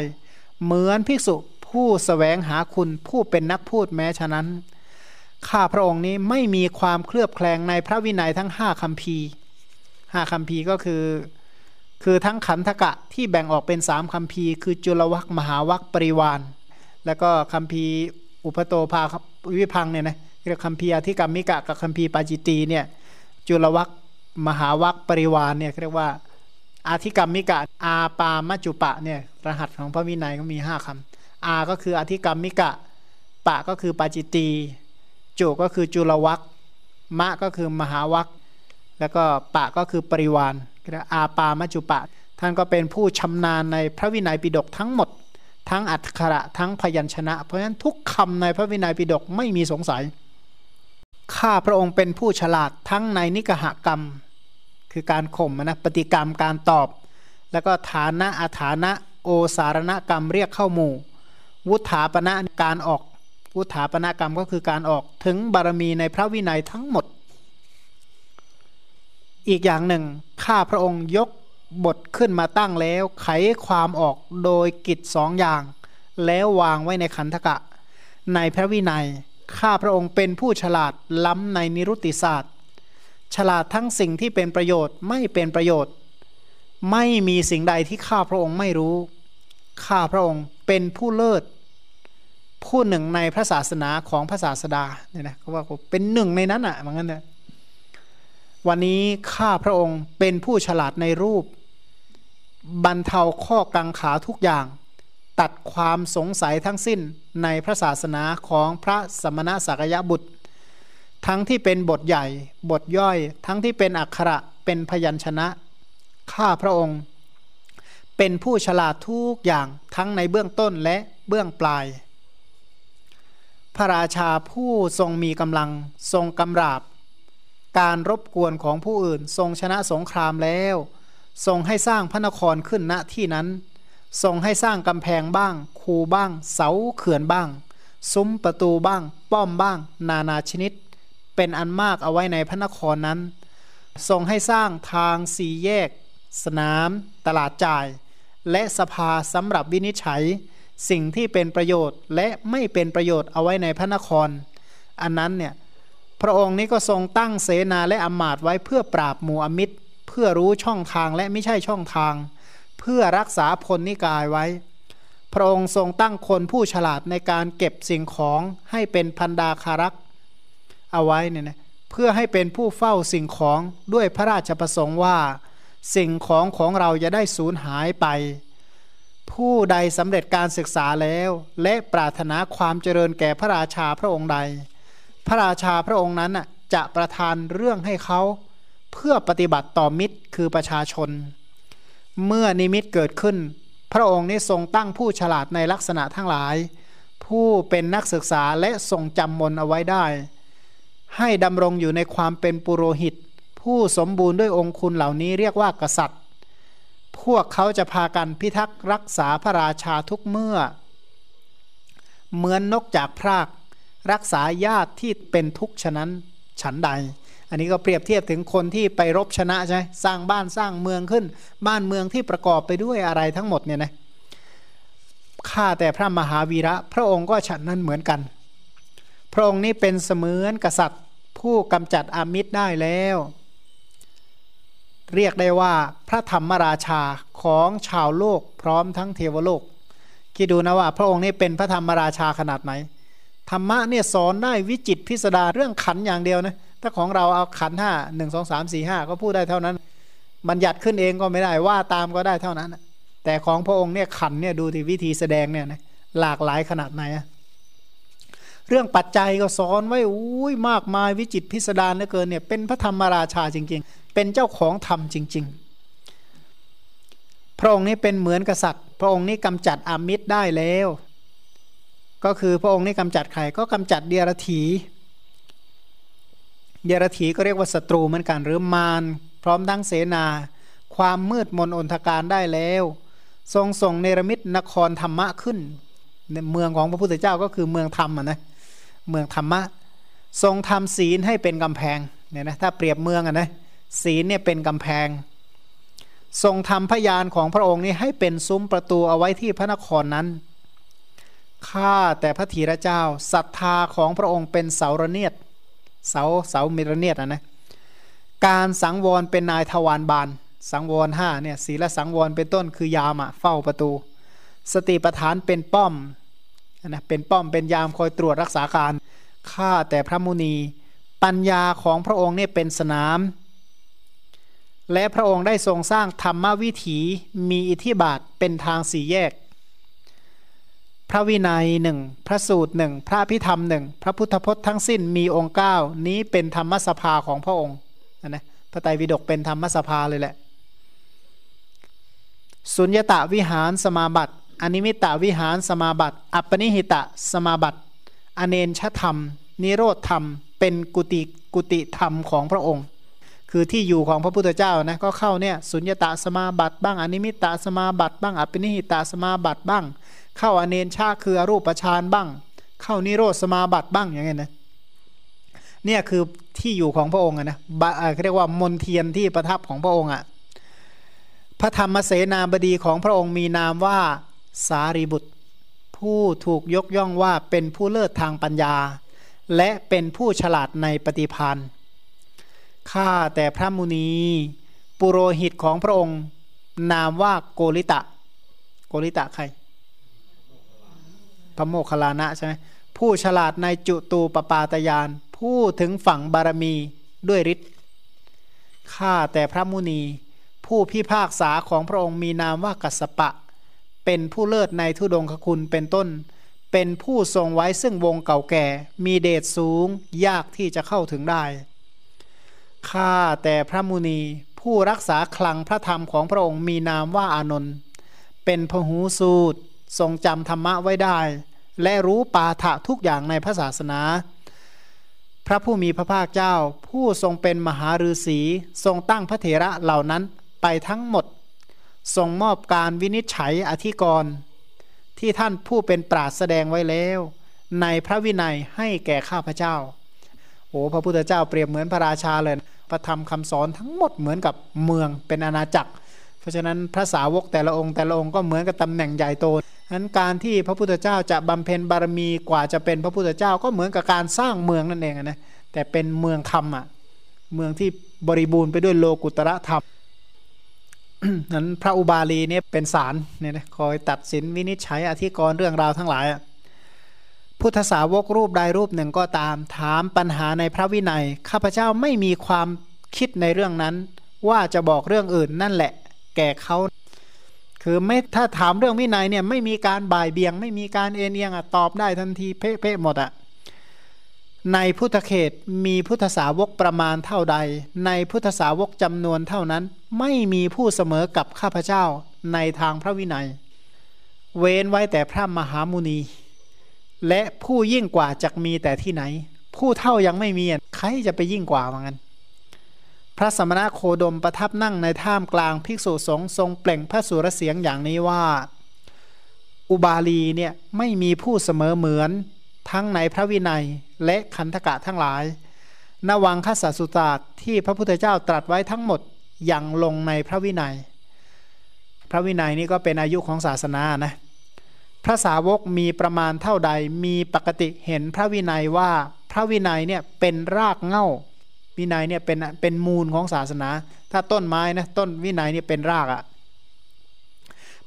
[0.63, 1.35] เหมือนภิกษุ
[1.73, 4.47] ผู้สแสวงหาคุณผู้เป็นนักพูดแม้ฉะนั้น
[5.49, 9.17] ข้าพระองค์นี้ไม่มีความเคลือบแคลงในพระวินัยทั้งห้าคำพี
[10.13, 11.03] ห้าคำพีก็คือ
[12.03, 16.39] คือทั้งขันธกะที่แบ่งออกเป็นสามคำพีคือจุลวัคมหาวัคปริวาน
[17.05, 17.83] แล้วก็คำพี
[18.45, 19.01] อุปโตภา
[19.57, 22.85] วิพังเนี่ยนะเรียกคำพีอธิกรรมิกะกับคำพีปาจิตีเนี่ย
[23.47, 23.89] จุลวัค
[24.47, 26.09] มหาวัคปริวานเนี่ยเรียกว่า
[26.87, 31.12] อาธิกรรมิกะอาปามจุปะเนี่ยรหัสของพระวินัยก็มีห้าคำ
[31.45, 32.71] อาก็คืออธิกรรมมิกะ
[33.47, 34.47] ปะก็คือปาจิตี
[35.39, 36.39] จุก็คือจุลวัค
[37.19, 38.27] มะก็คือมหาวัค
[38.99, 39.23] แล้วก็
[39.55, 40.53] ปะก็คือปริวาน
[41.13, 41.99] อาปามจุปะ
[42.39, 45.09] ท่านก็เป็นผู้ชำนาญในพระวินัยปิฎกทั้งหมด
[45.69, 50.03] ทั้งอัตขระทั้งพยัญชนะ เพราะฉะนั้นทุกคำในพระวินัยปิฎกไม่มีสงสัย
[51.35, 54.01] ข้าพระองค์เป็นผู้ฉลาดทั้งในนิกหกรรม
[54.91, 56.87] คือการข่มนะปฏิกรรมการตอบ
[57.51, 58.91] แล้วก็ฐานะอาฐานะ
[59.23, 60.93] โอสารณกรรมเรียกเข้าหมู่
[61.69, 63.01] วุฒาปณะการออก
[63.55, 67.05] วุฒาปณะกรรมก็คือการออกถึงบารมีในพระวินัยทั้งหมด
[69.49, 70.03] อีกอย่างหนึ่ง
[70.43, 71.29] ข้าพระองค์ยก
[71.85, 73.27] บทขึ้นมาตั้งแล้ว ไข
[73.65, 75.61] ความออกโดยกิจสองอย่าง
[76.25, 77.55] แล้ววางไว้ในขันธกะ
[78.35, 79.05] ในพระวินัย
[79.59, 80.93] ข้าพระองค์เป็นผู้ฉลาด
[81.25, 82.51] ล้ำในนิรุติศาสตร์
[83.35, 85.93] ฉลาดทั้งสิ่งที่เป็นประโยชน์ไม่เป็นประโยชน์
[86.91, 88.95] ไม่มีสิ่งใดที่ข้าพระองค์ไม่รู้
[89.85, 91.43] ข้าพระองค์ เป็นผู้เลิศ
[92.65, 97.23] ผู้หนึ่งในพระศาสนาของพระศาสดาเนี่ยนะเขาว่าเป็นหนึ่งในนั้นอะเหมือนกันนะ
[98.67, 99.01] วันนี้
[99.33, 101.43] ข้าพระองค์เป็นผู้ฉลาดในรูป
[102.85, 104.65] บรรเทาข้อกังขาทุกอย่าง
[105.39, 106.99] ตัดความสงสัยทั้งสิ้น
[107.43, 110.27] ในพระศาสนาของพระสมณะสักยะบุตร
[111.27, 112.25] ทั้งที่เป็นบทใหญ่
[112.71, 115.47] บทย่อย ทั้งที่เป็นอักขระเป็นพยัญชนะ
[116.33, 116.97] ข้าพระองค์
[118.17, 120.97] เป็นผู้ฉลาดทุกอย่าง ทั้งในเบื้องต้นและ
[121.29, 121.85] เบื้องปลาย
[123.75, 125.69] พระราชาผู้ทรงมีกำลัง
[126.13, 126.81] ทรงกำราบ
[127.79, 130.75] การรบกวนของผู้อื่นทรงชนะสงครามแล้ว
[131.45, 133.47] ทรงให้สร้างพระนครขึ้นณที่นั้น
[134.23, 137.47] ทรงให้สร้างกำแพงบ้าง คูบ้าง เสาเขื่อนบ้าง
[138.13, 139.01] ซุ้มประตูบ้าง
[139.31, 139.77] ป้อมบ้าง
[140.09, 140.71] นานาชนิด
[141.35, 143.19] เป็นอันมากเอาไว้ในพระนครนั้น
[144.09, 145.89] ทรงให้สร้างทางสี่แยก
[146.43, 146.89] สนาม
[147.25, 147.85] ตลาดจ่าย
[148.51, 150.21] และสภาสำหรับวินิจฉัย
[150.89, 154.29] สิ่งที่เป็นประโยชน์และไม่เป็นประโยชน์เอาไว้ในพระนคร
[155.01, 155.53] อันนั้นเนี่ย
[156.21, 159.75] พระองค์นี้ก็ทรงตั้งเสนาและอมาตไว้เพื่อปราบหมู่อมิตร
[160.07, 162.13] เพื่อรู้ช่องทางและไม่ใช่ช่องทาง
[162.79, 164.45] เพื่อรักษาพลนิกายไว้
[165.33, 169.93] พระองค์ทรงตั้งคนผู้ฉลาดในการเก็บสิ่งของให้เป็นพันดาคารัก
[170.93, 171.57] เอาไว้เนี่ยนะ
[171.91, 173.59] เพื่อให้เป็นผู้เฝ้าสิ่งของ
[173.93, 175.17] ด้วยพระราชประสงค์ว่า
[175.95, 178.07] สิ่งของของเราจะได้สูญหายไป
[179.31, 181.29] ผู้ใดสำเร็จการศึกษาแล้ว
[181.63, 184.37] และปรารถนาความเจริญแก่พระราชาพระองค์ใด
[185.27, 186.31] พระราชาพระองค์นั้น
[186.73, 188.21] จะประทานเรื่องให้เขา
[188.93, 191.09] เพื่อปฏิบัติต่อมิตรคือประชาชน
[192.25, 193.37] เมื่อนิมิตเกิดขึ้น
[193.93, 196.55] พระองค์นี้ทรงตั้งผู้ฉลาดในลักษณะทั้งหลาย
[197.25, 200.05] ผู้เป็นนักศึกษาและทรงจำมนเอาไว้ได้
[201.17, 203.15] ให้ดำรงอยู่ในความเป็นปุโรหิต
[203.63, 206.19] ผู้สมบูรณ์ด้วยองคุณเหล่านี้เรียกว่ากษัตริย์
[207.21, 210.57] พวกเขาจะพากันพิทักษ์รักษาพระราชาทุกเมื่อ
[212.35, 213.47] เหมือนนกจากพราก
[214.11, 216.09] รักษาญาติที่เป็นทุกข์ฉะนั้น
[216.61, 216.89] ฉันใด
[217.49, 221.25] อันนี้ก็เปรียบเทียบถึงคนที่ไปรบชนะใช่สร้างบ้านสร้างเมืองขึ้น
[221.67, 223.91] บ้านเมืองที่ประกอบไปด้วยอะไรทั้งหมดเนี่ยนะ
[225.49, 228.19] ข้าแต่พระมหาวีระ พระองค์ก็ฉันนั้นเหมือนกัน
[229.33, 231.01] พระองค์นี้เป็นเสมือนกษัตริย์
[231.39, 233.17] ผู้กำจัดอามิตรได้แล้ว
[235.15, 235.73] เรียกได้ว่า
[236.09, 237.01] พระธรรมราชา
[237.41, 239.61] ของชาวโลกพร้อมทั้งเทวโลก
[240.35, 242.71] คิดดูนะว่า พระองค์นี้เป็นพระธรรมราชาขนาดไหน
[243.51, 249.75] ธรรมะเนี่ยสอนได้วิจิตพิสดารเรื่องขันอย่างเดียวนะ ถ้าของเราเอาขันห้าหนึ่งสองสามสี่ห้าก็พูดได้เท่านั้น
[250.49, 252.69] บัญญัติขึ้นเองก็ไม่ได้ว่าตามก็ได้เท่านั้น
[253.23, 255.79] แต่ของพระองค์เนี่ยขันเนี่ยดูที่วิธีแสดงเนี่ยนะ
[256.19, 257.25] หลากหลายขนาดไหนอะ
[258.69, 265.45] เรื่องปัจจัยก็สอนไว้อุ้ยมากมายวิจิตพิสดารเหลือเกินเนี่ยเป็นพระธรรมราชาจริง ๆ เป็นเจ้าของธรรมจริง
[266.71, 270.87] ๆ พระองค์นี้เป็นเหมือนกษัตริย์ พระองค์นี้กำจัดอามิตรได้แล้ว
[272.25, 274.61] ก็คือพระองค์นี่กำจัดใครก็กำจัดเดียรถี
[276.85, 279.03] เดียรถีก็เรียกว่าศัตรูเหมือนกันหรือมาร
[279.43, 280.25] พร้อมทั้งเสนา
[280.95, 282.83] ความมืดมนอนทการได้แล้ว
[283.53, 285.57] ทรงส่งเนรมิตนครธรรมะขึ้น
[286.51, 288.39] เมืองของพระพุทธเจ้าก็คือเมืองธรรมนะ
[289.09, 289.61] เมืองธรรมะ
[290.43, 291.99] ทรงทำศีลให้เป็นกำแพง
[292.31, 293.49] เนี่ยนะถ้าเปรียบเมืองอะนะ
[294.01, 295.07] ศีลเนี่ยเป็นกำแพง
[296.43, 300.27] ทรงทำพยานของพระองค์นี้ให้เป็นซุ้มประตูเอาไว้ที่พระนครนั้น
[301.69, 303.01] ข้าแต่พระธีระเจ้า
[303.33, 305.33] ศรัทธาของพระองค์เป็นเสาระเนียด
[306.09, 307.41] เสาเสาเมรเนียดนะ
[308.47, 310.27] การสังวรเป็นนายทวารบาน
[310.71, 313.91] สังวรห้าเนี่ยศีลสังวรเป็นต้นคือยามอะเฝ้าประตู
[314.73, 315.93] สติปทานเป็นป้อม
[316.87, 318.93] นะเป็นป้อมเป็นยามคอยตรวจรักษาการ
[319.51, 320.53] ข้าแต่พระมุนี
[321.23, 323.19] ปัญญาของพระองค์เนี่ยเป็นสนาม
[324.93, 326.99] และพระองค์ได้ทรงสร้างธรรมวิถี
[327.49, 329.31] มีอิทธิบาทเป็นทางสี่แยก
[331.09, 335.75] พระวินัยหนึ่งพระสูตรหนึ่งพระพิธรรมหนึ่งพระพุทธพจน์ทั้งสิ้นมีองค์เก้า
[336.07, 337.77] นี้เป็นธรรมสภาของพระองค์
[338.29, 340.35] นะพระไตรปิฎกเป็นธรรมสภาเลยแหละ
[342.75, 347.79] สุญญตาวิหารสมาบัติอนิมิตตาวิหารสมาบัติ อัปปณิหิตะสมาบัติ
[348.39, 349.17] อาเนญชธรรม
[349.63, 350.23] นิโรธธรรม
[350.59, 351.21] เป็นกุฏิ
[351.53, 352.83] กุฏิธรรมของพระองค์
[353.55, 359.83] คือที่อยู่ของพระพุทธเจ้านะก็เข้าเนี่ยสุญญตาสมาบัติบ้างอนิมิตตาสมาบัติบ้างอัปปณิหิตาสมาบัติบ้าง
[360.37, 362.27] เข้าอาเนญชาคืออรูปฌานบ้าง
[362.81, 364.51] เข้านิโรธสมาบัติบ้างอย่างเงี้ยนะ
[365.85, 366.21] เนี่ยคือ
[366.59, 367.57] ที่อยู่ของพระองค์นะ
[368.13, 370.23] เขาเรียกว่ามณเฑียรที่ประทับของพระองค์อะ
[371.59, 373.99] พระธรรมเสนาบดีของพระองค์มีนามว่า
[374.67, 375.29] สารีบุตร
[375.97, 378.75] ผู้ถูกยกย่องว่าเป็นผู้เลิศทางปัญญา
[379.55, 381.67] และเป็นผู้ฉลาดในปฏิพันธ์
[382.91, 384.09] ข้าแต่พระมุนี
[384.99, 386.19] ปุโรหิตของพระองค์
[386.91, 387.99] นามว่าโกริตะ
[388.87, 389.43] โกริตะใคร
[391.55, 392.53] พระโมคคัลลานะใช่ไหม
[392.97, 395.07] ผู้ฉลาดในจุตูปปาตยาน
[395.37, 396.73] ผู้ถึงฝั่งบารมี
[397.29, 397.69] ด้วยฤทธิ์
[398.95, 400.01] ข้าแต่พระมุนี
[400.65, 403.29] ผู้พิพากษาของพระองค์มีนามว่ากัสปะ
[404.05, 406.07] เป็นผู้เลิศในทุดงคคุณเป็นต้น
[406.71, 408.65] เป็นผู้ทรงไว้ซึ่งวงเก่าแก่
[409.05, 409.87] มีเดชสูง
[410.25, 411.43] ยากที่จะเข้าถึงได้
[412.91, 413.13] ข้า
[413.43, 414.19] แต่พระมุนี
[414.59, 417.73] ผู้รักษาคลังพระธรรมของพระองค์มีนามว่าอานนท์
[418.45, 419.59] เป็นพหูสูตร
[419.99, 421.19] ทรงจำธรรมะไว้ได้
[421.83, 424.01] และรู้ปาฐะทุกอย่างในพระศาสนา
[425.47, 426.55] พระผู้มีพระภาคเจ้า
[426.89, 428.39] ผู้ทรงเป็นมหาฤาษี
[428.85, 430.23] ทรงตั้งพระเถระเหล่านั้น
[430.61, 431.25] ไปทั้งหมด
[432.15, 434.31] ทรงมอบการวินิจฉัยอธิกรณ์
[435.19, 437.19] ที่ท่านผู้เป็นปราดแสดงไว้แล้ว
[437.81, 439.75] ในพระวินัยให้แก่ข้าพเจ้า
[440.69, 442.57] โอ้พระพุทธเจ้าเปรียบเหมือนพระราชาเลย
[442.93, 445.91] ระธรรมคำสอนทั้งหมดเหมือนกับเมืองเป็นอาณาจักร
[446.39, 449.45] เพราะฉะนั้นพระสาวกแต่ละองค์แต่ละองค์ก็เหมือนกับตำแหน่งใหญ่โต
[449.93, 455.37] นั้นการที่พระพุทธเจ้าจะบำเพ็ญบารมีกว่าจะเป็นพระพุทธเจ้าก็เหมือนกับการสร้างเมืองนั่นเองนะ
[455.73, 456.85] แต่เป็นเมืองธรรมอะ
[457.55, 457.89] เมืองที่
[458.27, 459.81] บริบูรณ์ไปด้วยโลกุตระธรรม
[461.53, 466.25] นั้นพระอุบาลีเนี่ยเป็นศาลเนี่ยนะคอยตัดสินวินิจฉัยอธิกรณ์เรื่องราวทั้งหลาย
[467.65, 472.67] พุทธสาวกรูปใดรูปหนึ่งก็ตาม ถามปัญหาในพระวินัย ข้าพเจ้าไม่มีความ
[473.17, 473.95] คิดในเรื่องนั้น
[474.49, 475.91] ว่าจะบอกเรื่องอื่นนั่นแหละ
[476.35, 476.77] แก่เขา
[477.83, 483.29] คือไม่ถ้าถามเรื่องวินัยเนี่ยไม่มีการบ่ายเบียง ไม่มีการเอ็นเอียงอะตอบได้ทันทีเป๊ะๆหมดอะ
[484.73, 485.51] ในพุทธเขต
[485.85, 487.57] มีพุทธสาวกประมาณเท่าใด
[488.05, 489.83] ในพุทธสาวกจำนวนเท่านั้น
[490.19, 492.03] ไม่มีผู้เสมอกับข้าพเจ้า
[492.53, 493.47] ในทางพระวินัย
[494.59, 496.19] เว้นไว้แต่พระมหามุนี
[497.27, 499.23] และผู้ยิ่งกว่าจะมีแต่ที่ไหน
[499.75, 500.65] ผู้เท่ายังไม่มี
[500.95, 502.17] ใครจะไปยิ่งกว่าเหมือนกัน
[503.37, 508.43] พระสมณะโคดมประทับนั่งในท่ามกลางภิกษุสงฆ์ทรงเปล่งพระสุรเสียงอย่างนี้ว่า
[509.91, 512.31] อุบาลีเนี่ยไม่มีผู้เสมอเหมือน
[512.91, 513.83] ทั้งในพระวินัย
[514.25, 515.43] และคันธกะทั้งหลาย
[516.29, 517.29] นวังคสสุตา
[517.63, 519.19] ที่พระพุทธเจ้าตรัสไว้ทั้งหมด
[519.67, 520.93] อย่างลงในพระวินัย
[522.31, 524.33] พระวินัยนี่ก็เป็นอายุของศาสนานะ
[525.23, 526.91] พระสาวกมีประมาณเท่าใด
[527.25, 529.11] มีปกติเห็นพระวินัยว่า
[529.51, 531.25] พระวินัยเนี่ยเป็นรากเง่า
[531.97, 533.89] วินัยเนี่ยเป็นเป็นมูลของศาสนา
[534.31, 536.43] ถ้าต้นไม้นะต้นวินัยเนี่ยเป็นรากอะ่ะ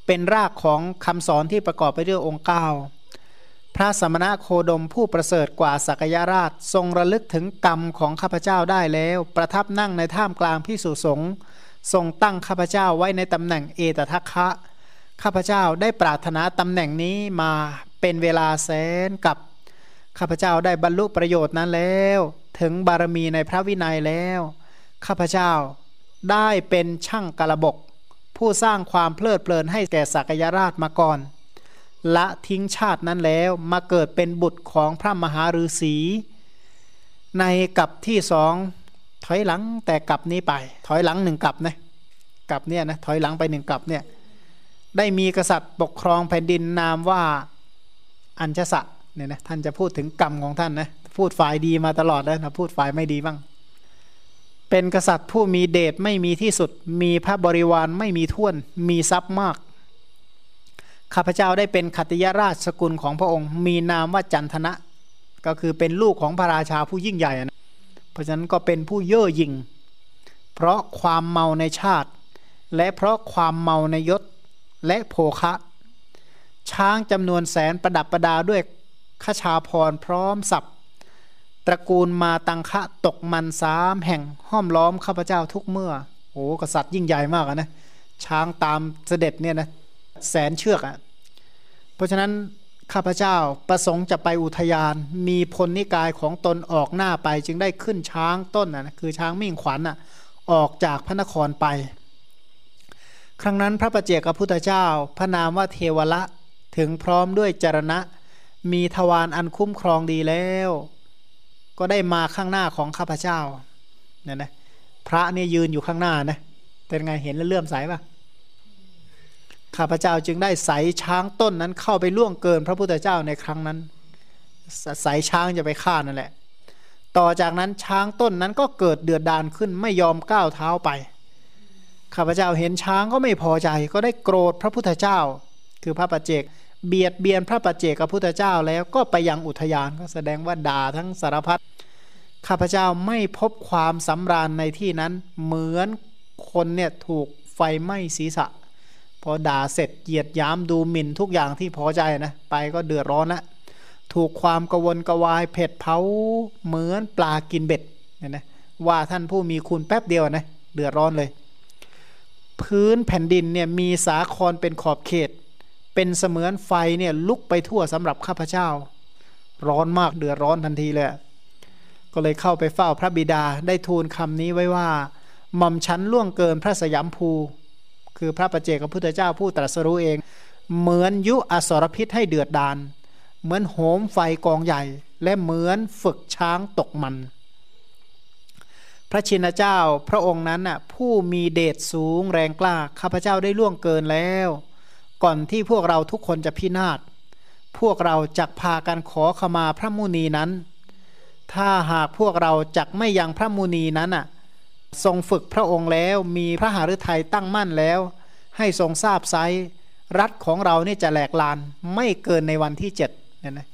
[0.07, 2.67] เป็นรากของคำสอนที่ประกอบไปด้วยองค์เก้า
[3.77, 11.31] พระสมณะโคดมผู้ประเสริฐกว่าสักยราช ทรงระลึกถึงกรรมของข้าพเจ้าได้แล้ว ประทับนั่งในท่ามกลางพิสุสงฆ์
[11.93, 14.49] ทรงตั้งข้าพเจ้าไว้ในตำแหน่งเอตทัคคะ
[15.23, 17.53] ข้าพเจ้าได้ปรารถนาตำแหน่งนี้มา
[18.01, 18.71] เป็นเวลาแส
[19.09, 19.37] นกับ
[20.19, 22.21] ข้าพเจ้าได้บรรลุประโยชน์นั้นแล้ว
[22.61, 24.41] ถึงบารมีในพระวินัยแล้ว
[25.07, 25.53] ข้าพเจ้า
[26.31, 27.77] ได้เป็นช่างกระบก
[28.37, 31.19] ผู้สร้างความเพลิดเพลินให้แก่สักยราชมาก่อน
[32.17, 35.97] ละทิ้งชาตินั้นแล้วมาเกิดเป็นบุตรของพระมหาฤาษี
[37.39, 37.45] ใน
[37.79, 38.55] กับที่สอง
[39.25, 40.53] ถอยหลังแต่กับนี้ไป
[40.87, 41.75] ถอยหลังหนึ่งกับนะ
[42.51, 44.03] กับเนี่ยนะถอยหลังไปหนึ่งกับเนี่ย
[44.97, 47.22] ได้มีกษัตริย์ปกครองแผ่นดินนามว่า
[48.40, 48.80] อัญชสะ
[49.14, 53.38] เนี่ยนะท่านจะพูดถึงกรรมของท่านนะพูดฝ่ายดีมาตลอดแล้วนะพูดฝ่ายไม่ดีบ้าง
[54.70, 56.70] เป็นกษัตริย์ผู้มีเดชไม่มีที่สุด
[57.03, 58.55] มีพระบริวารไม่มีท่วน
[58.88, 59.57] มีทรัพย์มาก
[61.14, 64.72] ข้าพเจ้าได้เป็นขัตยราชสกุลของพระองค์ มีนามว่าจันทนะ
[65.47, 67.57] ก็คือเป็นลูกของพระราชาผู้ยิ่งใหญ่นะ
[68.12, 69.53] เพราะฉะนั้นก็เป็นผู้เย่อหยิ่ง
[70.55, 72.09] เพราะความเมาในชาติ
[72.76, 74.22] และเพราะความเมาในยศ
[74.87, 75.53] และโภคะ
[76.70, 78.61] ช้างจำนวนแสนประดับประดาด้วย
[79.24, 80.64] ขชาพรพร้อมสับ
[81.66, 85.93] ตระกูลมาตังคะตกมันสามแห่งห้อมล้อมข้าพเจ้าทุกเมื่อ
[86.33, 87.68] โอ้กษัตริย์ยิ่งใหญ่มากนะ
[88.24, 89.68] ช้างตามเสด็จเนี่ยนะ
[90.31, 90.97] แสนเชือกอะ่ะ
[91.95, 92.31] เพราะฉะนั้น
[92.93, 93.37] ข้าพเจ้า
[93.68, 94.95] ประสงค์จะไปอุทยาน
[95.29, 99.97] มีพลนิกายของตนออกหน้าไป จึงได้ขึ้นช้างต้นนะคือช้างมิ่งขวัญอะ
[100.53, 101.66] ออกจากพระนครไป
[103.43, 104.84] ครั้งนั้นพระประเจกับพุทธเจ้า
[105.18, 106.22] พระนามว่าเทวละ
[106.76, 107.99] ถึงพร้อมด้วยจรณะ
[108.72, 110.70] มีทวารอันคุ้มครองดีแล้ว
[111.78, 113.39] ก็ได้มาข้างหน้าของข้าพเจ้า
[114.24, 114.51] เนี่ยนะ
[115.09, 116.39] พระเนี่ยยืนอยู่ข้างหน้านะ
[116.89, 118.01] เป็นไงเห็นแล้วเลื่อมใสปะ
[119.76, 120.70] ข้าพเจ้าจึงได้ใส
[121.03, 123.78] ช้างต้นนั้นเข้าไปล่วงเกินพระพุทธเจ้าในครั้งนั้น
[125.03, 126.30] ใสช้างจะไปฆ่านั่นแหละ
[127.18, 130.91] ต่อจากนั้นช้างต้นนั้นก็เกิดเดือดดานขึ้นไม่ยอมก้าวเท้าไป
[132.17, 135.19] ข้าพเจ้าเห็นช้างก็ไม่พอใจ ก็ได้โกรธพระพุทธเจ้า
[135.83, 136.43] คือพระปัจเจก
[136.87, 141.61] เบียดเบียนพระปัจเจกกับพุทธเจ้าแล้วก็ไปยังอุทยานก็แสดงว่าด่าทั้งสารพัด
[142.47, 145.12] ข้าพเจ้าไม่พบความสำราญในที่นั้น
[145.45, 145.89] เหมือน
[146.51, 148.47] คนเนี่ยถูกไฟไหม้ศีรษะ
[149.23, 153.43] พอด่าเสร็จเหยียดย้ำดูหมิ่นทุกอย่างที่พอใจนะไปก็เดือดร้อนละ
[154.12, 155.99] ถูกความกวนกวายเผ็ดเผา
[156.67, 157.83] เหมือนปลากินเบ็ด
[158.19, 158.45] เนี่ยนะ
[158.87, 160.45] ว่าท่านผู้มีคุณแป๊บเดียวนะ
[160.75, 161.29] เดือดร้อนเลย
[162.62, 165.30] พื้นแผ่นดินเนี่ยมีสาครเป็นขอบเขต
[165.94, 168.68] เป็นเสมือนไฟเนี่ยลุกไปทั่วสำหรับข้าพเจ้า
[169.68, 171.12] ร้อนมากเดือดร้อนทันทีเลย
[172.12, 174.88] ก็เลยเข้าไปเฝ้าพระบิดาได้ทูลคำนี้ไว้ว่า
[175.57, 177.30] หม่อมชั้นล่วงเกินพระสยามภู
[178.18, 180.16] คือพระประเจกับพุทธเจ้าผู้ตรัสรู้เอง
[180.78, 182.76] เหมือนยุอสรพิษให้เดือดดาน
[183.42, 184.82] เหมือนโหมไฟกองใหญ่
[185.22, 187.14] และเหมือนฝึกช้างตกมัน
[189.17, 189.77] ระชินเจ้า
[190.09, 194.49] พระองค์นั้นน่ะผู้มีเดชสูงแรงกล้าข้าพเจ้าได้ล่วงเกินแล้ว
[195.23, 196.99] ก่อนที่พวกเราทุกคนจะพินาศ
[197.79, 200.51] พวกเราจักพากันขอขมาพระมุนีนั้น
[201.55, 204.25] ถ้าหากพวกเราจักไม่ยังพระมุนีนั้นอะ
[205.05, 207.99] ทรงฝึกพระองค์แล้วมีพระหฤทัยตั้งมั่นแล้ว
[208.57, 209.37] ให้ทรงทราบไซ
[210.19, 211.59] รัฐของเรานี่จะแหลกลาน
[211.95, 213.11] ไม่เกินในวันที่เจ็ด
[213.41, 213.67] เนี่ยนะ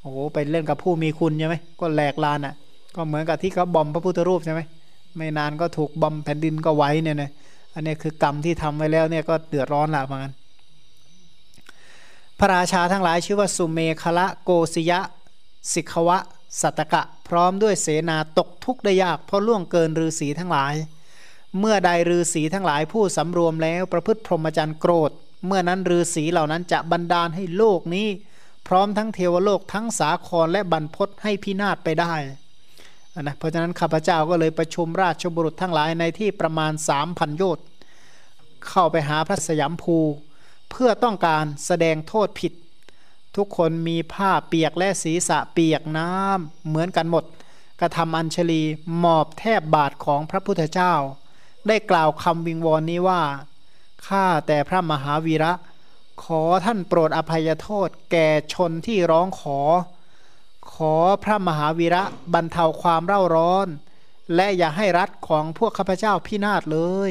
[0.00, 2.54] โอ้โหไปเล่นกับผู้มีคุณใช่ไหมก็แหลกลานอะ
[2.96, 4.60] ก็เหมือนกับที่เขาบอมพระพุทธรูปใช่ไหม
[5.16, 7.30] ไม่นานก็ถูกบอมแผ่นดินก็ไว้เนี่ยนะ
[7.74, 10.32] อันนี้คือกรรมที่ทำไว้แล้วเนี่ยก็เดือดร้อนละเหมือนกัน
[12.38, 15.00] พระราชาทั้งหลายชื่อว่าสุเมคละโกศยะ
[15.72, 16.18] สิกขวะ
[16.60, 20.74] สัตกะ พร้อมด้วยเสนาตกทุกข์ได้ยาก เพราะล่วงเกินฤาษีทั้งหลาย
[21.58, 25.10] เมื่อใดฤาษีทั้งหลายผู้สำรวมแล้วประพฤติพรหมจรรย์โกรธ
[25.46, 28.08] เมื่อนั้นฤาษีเหล่านั้นจะบันดาลให้โลกนี้
[28.68, 32.14] พร้อมทั้งเทวโลกทั้งสาครและบรรพศให้พินาศไปได้
[33.18, 37.66] นะเพราะฉะนั้นข้าพเจ้าก็เลยประชุมราชบุรุษทั้งหลายในที่ประมาณสามพันโยชน์
[38.68, 39.96] เข้าไปหาพระสยามภู
[40.70, 42.52] เพื่อต้องการแสดงโทษผิด
[43.36, 47.24] ทุกคนมีผ้าเปียกและศีรษะเปียกน้ำเหมือนกันหมด
[47.80, 48.62] กระทำอัญชลี
[48.98, 50.94] หมอบแทบบาทของพระพุทธเจ้า
[51.68, 53.22] ได้กล่าวคำวิงวอนนี้ว่า
[54.06, 55.52] ข้าแต่พระมหาวีระ
[56.22, 59.58] ขอท่านโปรดอภัยโทษแก่ชนที่ร้องขอ
[60.72, 62.02] ขอพระมหาวีระ
[62.34, 63.68] บรรเทาความเร่าร้อน
[64.34, 67.10] และอย่าให้รัฐของพวกข้าพเจ้าพินาศเลย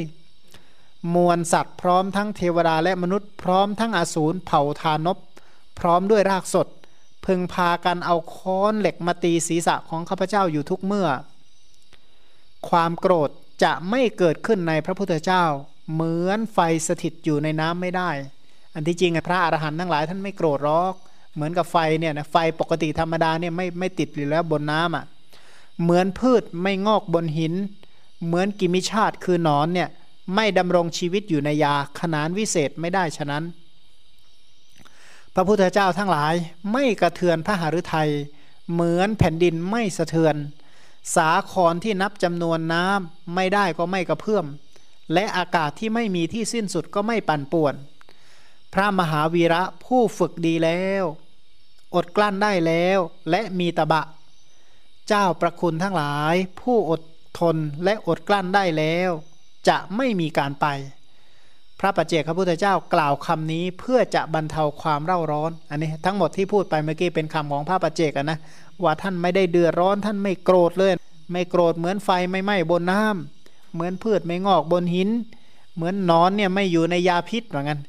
[1.15, 5.17] มวลสัตว์พร้อมทั้งเทวดาและมนุษย์พร้อมทั้งอสูรเผ่าทานพ
[5.79, 6.67] พร้อมด้วยรากสด
[7.25, 11.07] พึงพากันเอาค้อนเหล็กมาตีศีรษะของข้าพเจ้าอยู่ทุกเมื่อ
[12.69, 13.29] ความโกรธ
[13.63, 15.43] จะไม่เกิดขึ้นในพระพุทธเจ้า
[15.93, 18.09] เหมือนไฟสถิตอยู่ในน้ำไม่ได้
[18.73, 20.93] อันที่จริงพระอรหันต์ทั้งหลายท่านไม่โกรธหรอก
[21.39, 25.05] เหมือนกับไฟเนี่ยนะไฟปกติธรรมดาเนี่ยไม่ไม่ติดอยู่แล้วบนน้ำอะ
[25.81, 27.53] เหมือนพืชไม่งอกบนหิน
[28.25, 29.89] เหมือนกิมิชาติคือหนอนเนี่ย
[30.35, 33.43] ไม่ดำรงชีวิตอยู่ในยาขนานวิเศษไม่ได้ฉะนั้น
[35.33, 36.33] พระพุทธเจ้าทั้งหลาย
[36.71, 38.09] ไม่กระเทือนพระหฤทัย
[38.71, 40.35] เหมือนแผ่นดินไม่สะเทือน
[41.15, 44.45] สาครที่นับจำนวนน้ำไม่ได้ก็ไม่กระเพื่อม
[45.13, 47.75] และอากาศที่ไม่มีที่สิ้นสุดก็ไม่ปั่นป่วน
[48.73, 51.05] พระมหาวีระผู้ฝึกดีแล้ว
[51.95, 54.03] อดกลั้นได้แล้วและมีตบะ
[55.07, 57.01] เจ้าประคุณทั้งหลาย ผู้อด
[57.39, 59.09] ทนและอดกลั้นได้แล้ว
[59.67, 60.67] จะไม่มีการไป
[61.79, 68.39] พระปัจเจกพระพุทธเจ้ากล่าวคำนี้เพื่อจะบรรเทาความเร่าร้อน อันนี้ทั้งหมดที่พูดไปเมื่อกี้เป็นคำของพระปัจเจกนะ
[68.83, 70.93] ว่าท่านไม่ได้เดือดร้อนท่านไม่โกรธเลย
[71.31, 75.09] ไม่โกรธเหมือนไฟไม่ไหม้บนน้ำเหมือนพืชไม่งอกบนหิน
[75.75, 77.79] เหมือนนอนเนี่ยไม่อยู่ในยาพิษเหมือนกัน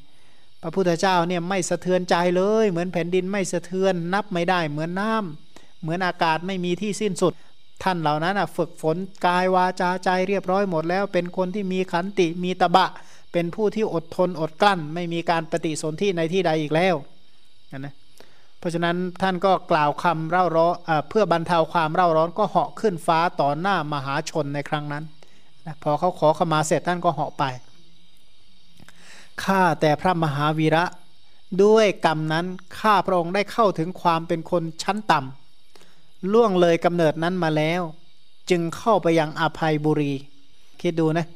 [0.63, 7.35] พระพุทธเจ้าเนี่ยไม่สะเทือนใจเลย เหมือนแผ่นดินไม่สะเทือน นับไม่ได้เหมือนน้ำเหมือนอากาศไม่มีที่สิ้นสุด
[7.83, 8.97] ท่านเหล่านั้นฝึกฝน
[9.27, 12.89] กายวาจาใจเรียบร้อยหมดแล้ว เป็นคนที่มีขันติมีตะบะ
[13.33, 16.95] เป็นผู้ที่อดทนอดกลั้น ไม่มีการปฏิสนธิในที่ใดอีกแล้ว
[17.79, 17.95] นะ
[18.59, 20.75] เพราะฉะนั้นท่านก็กล่าวคำเร่าร้อน
[21.09, 25.05] เพื่อบรรเทาความเร่าร้อนก็เหาะขึ้นฟ้าต่อหน้ามหาชนในครั้งนั้น
[25.67, 27.45] นะพอเขาขอขมาเสร็จท่านก็เหาะไป
[29.45, 30.85] ข้าแต่พระมหาวีระ
[31.65, 32.47] ด้วยกรรมนั้น
[32.81, 37.83] ข้าพระองค์ได้เข้าถึงความเป็นคนชั้นต่ำล่วงเลยกำเนิดนั้นมาแล้ว
[38.51, 40.13] จึงเข้าไปยังอภัยบุรี
[40.81, 41.27] คิดดูนะ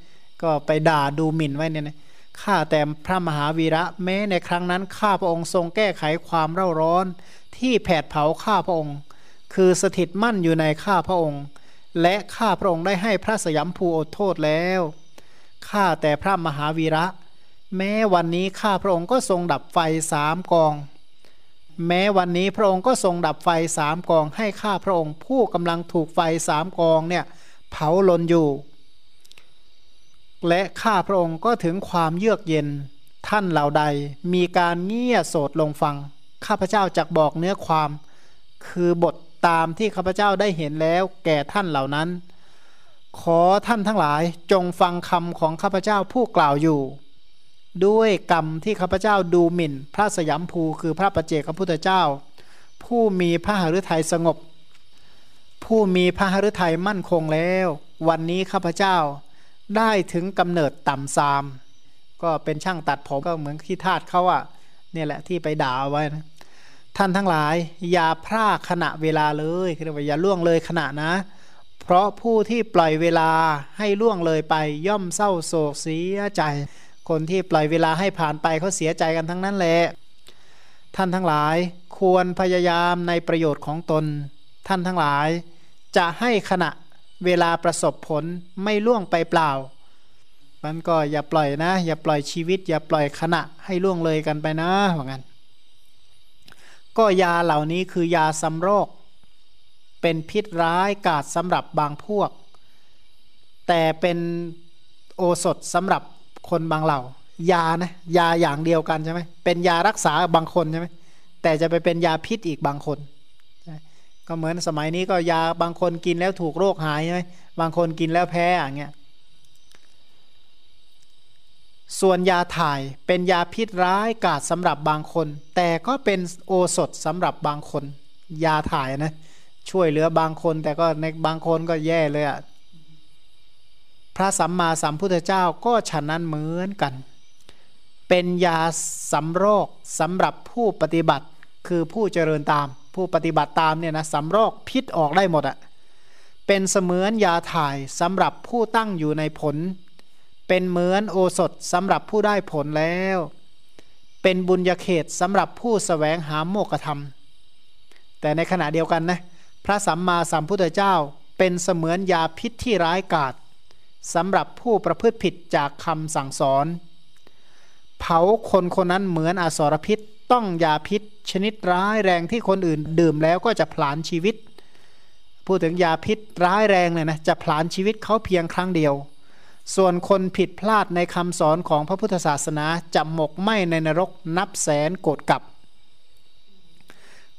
[0.43, 1.97] ก็ไปด่าดูหมิ่นไว้เนี่ยนะ
[2.43, 7.07] ข้าแต่พระมหาวีระแม้ในครั้งนั้นข้าพระองค์ทรงแก้ไขความเร่าร้อน
[7.57, 8.97] ที่แผดเผาข้าพระองค์
[9.55, 11.43] คือสถิตมั่นอยู่ในข้าพระองค์
[12.03, 14.81] และข้าพระองค์ได้ให้พระสยามภูอดโทษแล้ว
[15.69, 17.05] ข้าแต่พระมหาวีระ
[17.77, 19.79] แม้วันนี้ข้าพระองค์ก็ทรงดับไฟ
[20.13, 20.75] สามกอง
[21.87, 23.49] แม้วันนี้พระองค์ก็ทรงดับไฟ
[23.79, 27.25] สามกอง ให้ข้าพระองค์ ผู้กำลังถูกไฟสามกองเนี่ย
[27.71, 28.49] เผาลนอยู่
[30.49, 32.69] และข้าพระองค์ก็ถึงความเยือกเย็น
[33.29, 33.85] ท่านเหล่าใด
[34.33, 35.97] มีการเงี่ยโสดลงฟัง
[36.47, 37.91] ข้าพเจ้าจักบอกเนื้อความ
[38.67, 39.15] คือบท
[39.47, 42.09] ตามที่ข้าพเจ้าได้เห็นแล้วแก่ท่านเหล่านั้น
[43.21, 44.23] ขอท่านทั้งหลาย
[44.53, 46.81] จงฟังคำของข้าพเจ้าผู้กล่าวอยู่
[47.87, 52.03] ด้วยกรรมที่ข้าพเจ้าดูหมิ่น พระสยามภูคือพระประเจกพระพุทธเจ้า
[52.85, 54.37] ผู้มีพระหฤทัยสงบ
[55.65, 57.67] ผู้มีพระหฤทัยมั่นคงแล้ว
[58.09, 58.97] วันนี้ข้าพเจ้า
[59.77, 61.45] ได้ถึงกำเนิดต่ำซาม
[62.23, 64.43] ก็เป็นช่างตัดผมก็เหมือนที่ทาสเขาอะ
[64.93, 66.25] เนี่ยแหละที่ไปด่าเอาไว้นะ
[66.97, 67.55] ท่านทั้งหลาย
[67.93, 71.13] อย่าพลาดขณะเวลาเลยคือว่าอย่าล่วงเลยขณะนะ
[71.83, 73.31] เพราะผู้ที่ปล่อยเวลา
[73.79, 74.55] ให้ล่วงเลยไป
[74.87, 76.43] ย่อมเศร้าโศกเสียใจ
[77.09, 79.79] คนที่ปล่อยเวลาให้ผ่านไปเขาเสียใจกันทั้งนั้นแหละ
[80.97, 81.57] ท่านทั้งหลาย
[81.99, 84.05] ควรพยายามในประโยชน์ของตน
[84.69, 85.29] ท่านทั้งหลาย
[85.97, 86.71] จะให้ขณะ
[87.25, 88.25] เวลาประสบผล
[88.63, 89.51] ไม่ล่วงไปเปล่า
[90.65, 95.23] มันก็อย่าปล่อยนะ อย่าปล่อยชีวิต อย่าปล่อยขณะให้ล่วงเลยกันไปนะเหมือนกัน
[96.99, 98.89] ก็ยาเหล่านี้คือยาสำโรค
[100.01, 102.31] เป็นพิษร้ายกาดสำหรับบางพวก
[103.69, 104.19] แต่เป็น
[105.17, 106.03] โอสถสำหรับ
[106.51, 107.01] คนบางเหล่า
[107.53, 110.87] ยานะยาอย่างเดียวกันใช่ไหมเป็นยารักษาบางคนใช่ไหม
[111.43, 112.99] แต่จะไปเป็นยาพิษอีกบางคน
[114.29, 117.21] ก็เหมือนสมัยนี้ก็ยาบางคนกินแล้วถูกโรคหายใช่ไหม
[117.61, 118.93] บางคนกินแล้วแพ้อย่างเงี้ย
[122.01, 125.27] ส่วนยาถ่ายเป็นยาพิษร้ายกาดสำหรับบางคน
[125.57, 127.85] แต่ก็เป็นโอสถสำหรับบางคน
[128.45, 129.13] ยาถ่ายนะ
[129.71, 132.39] ช่วยเหลือบางคนแต่ก็ในบางคนก็แย่เลยอะ่ะ
[134.17, 136.95] พระสัมมาสัมพุทธเจ้าก็ฉะนั้นเหมือนกัน
[138.09, 138.61] เป็นยา
[139.13, 139.67] สำโรค
[139.99, 141.27] สำหรับผู้ปฏิบัติ
[141.67, 145.57] คือผู้เจริญตาม ผู้ปฏิบัติตามเนี่ยนะสำโรคพิษออกได้หมดอะ่ะ
[146.47, 149.57] เป็นเสมือนยาถ่ายสำหรับผู้ตั้งอยู่ในผล
[150.49, 153.19] เป็นเหมือนโอสถสำหรับผู้ได้ผลแล้ว
[154.23, 157.01] เป็นบุญญาเขตสำหรับผู้สแสวงหาโมกธรรม
[158.21, 159.21] แต่ในขณะเดียวกันนะ
[159.65, 160.95] พระสัมมาสัมพุทธเจ้า
[161.39, 163.35] เป็นเสมือนยาพิษที่ร้ายกาจ
[164.15, 166.67] สำหรับผู้ประพฤติผิดจากคำสั่งสอน
[168.01, 169.99] เผาคนคนนั้นเหมือนอสรพิษ
[170.33, 174.35] ต้องยาพิษ ชนิดร้ายแรงที่คนอื่นดื่มแล้วก็จะผลาญชีวิต
[175.47, 178.95] พูดถึงยาพิษร้ายแรงเนี่ยนะจะผลาญชีวิตเขาเพียงครั้งเดียว
[179.77, 185.43] ส่วนคนผิดพลาดในคำสอนของพระพุทธศาสนาจะหมกไหมในนรกนับแสนโกดกับ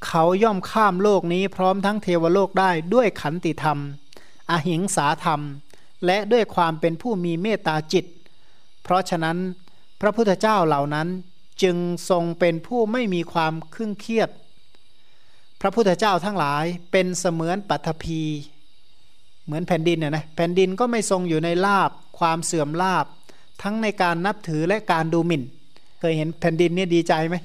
[0.05, 3.79] เขาย่อมข้ามโลกนี้พร้อมทั้งเทวโลกได้ด้วยขันติธรรม
[4.51, 5.41] อหิงสาธรรม
[6.05, 8.05] และด้วยความเป็นผู้มีเมตตาจิต
[8.83, 9.37] เพราะฉะนั้น
[10.01, 11.07] พระพุทธเจ้าเหล่านั้น
[11.63, 11.77] จึง
[12.09, 14.29] ทรงเป็นผู้ไม่มีความครึ่งเครียด
[15.61, 18.21] พระพุทธเจ้าทั้งหลายเป็นเสมือนปัทภี
[19.45, 23.05] เหมือนแผ่นดินน่ยนะแผ่นดินก็ไม่ทรงอยู่ในลาบความเสื่อมลาบ
[23.61, 25.43] ทั้งในการนับถือและการดูหมิ่น
[25.99, 27.35] เคยเห็นแผ่นดินเนี่ยดีใจไหม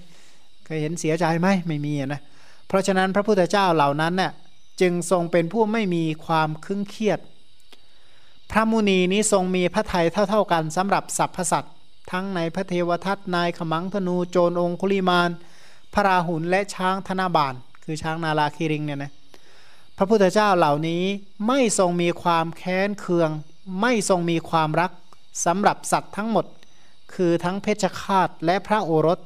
[0.66, 2.20] เคยเห็นเสียใจไหมไม่มีนะ
[2.68, 4.32] เพราะฉะนั้นพระพุทธเจ้าเหล่านั้นเน่ย
[4.80, 7.20] จึงทรงเป็นผู้ไม่มีความคึ้งเครียด
[8.50, 11.74] พระมุนีนี้ทรงมีพระทัยเท่า ๆกันสำหรับสรรพสัตว์
[12.10, 15.30] ทั้งในพระเทวทัตนายขมังธนูโจรองคุลิมาน
[15.94, 19.12] พระราหุลและช้างธนาบาน คือช้างนาลาคิริงเนี่ยนะ
[19.96, 21.02] พระพุทธเจ้าเหล่านี้
[21.46, 23.30] ไม่ทรงมีความแค้นเคือง
[23.80, 24.92] ไม่ทรงมีความรัก
[25.44, 26.46] สำหรับสัตว์ทั้งหมด
[27.14, 29.18] คือทั้งเพชฌฆาตและพระโอรส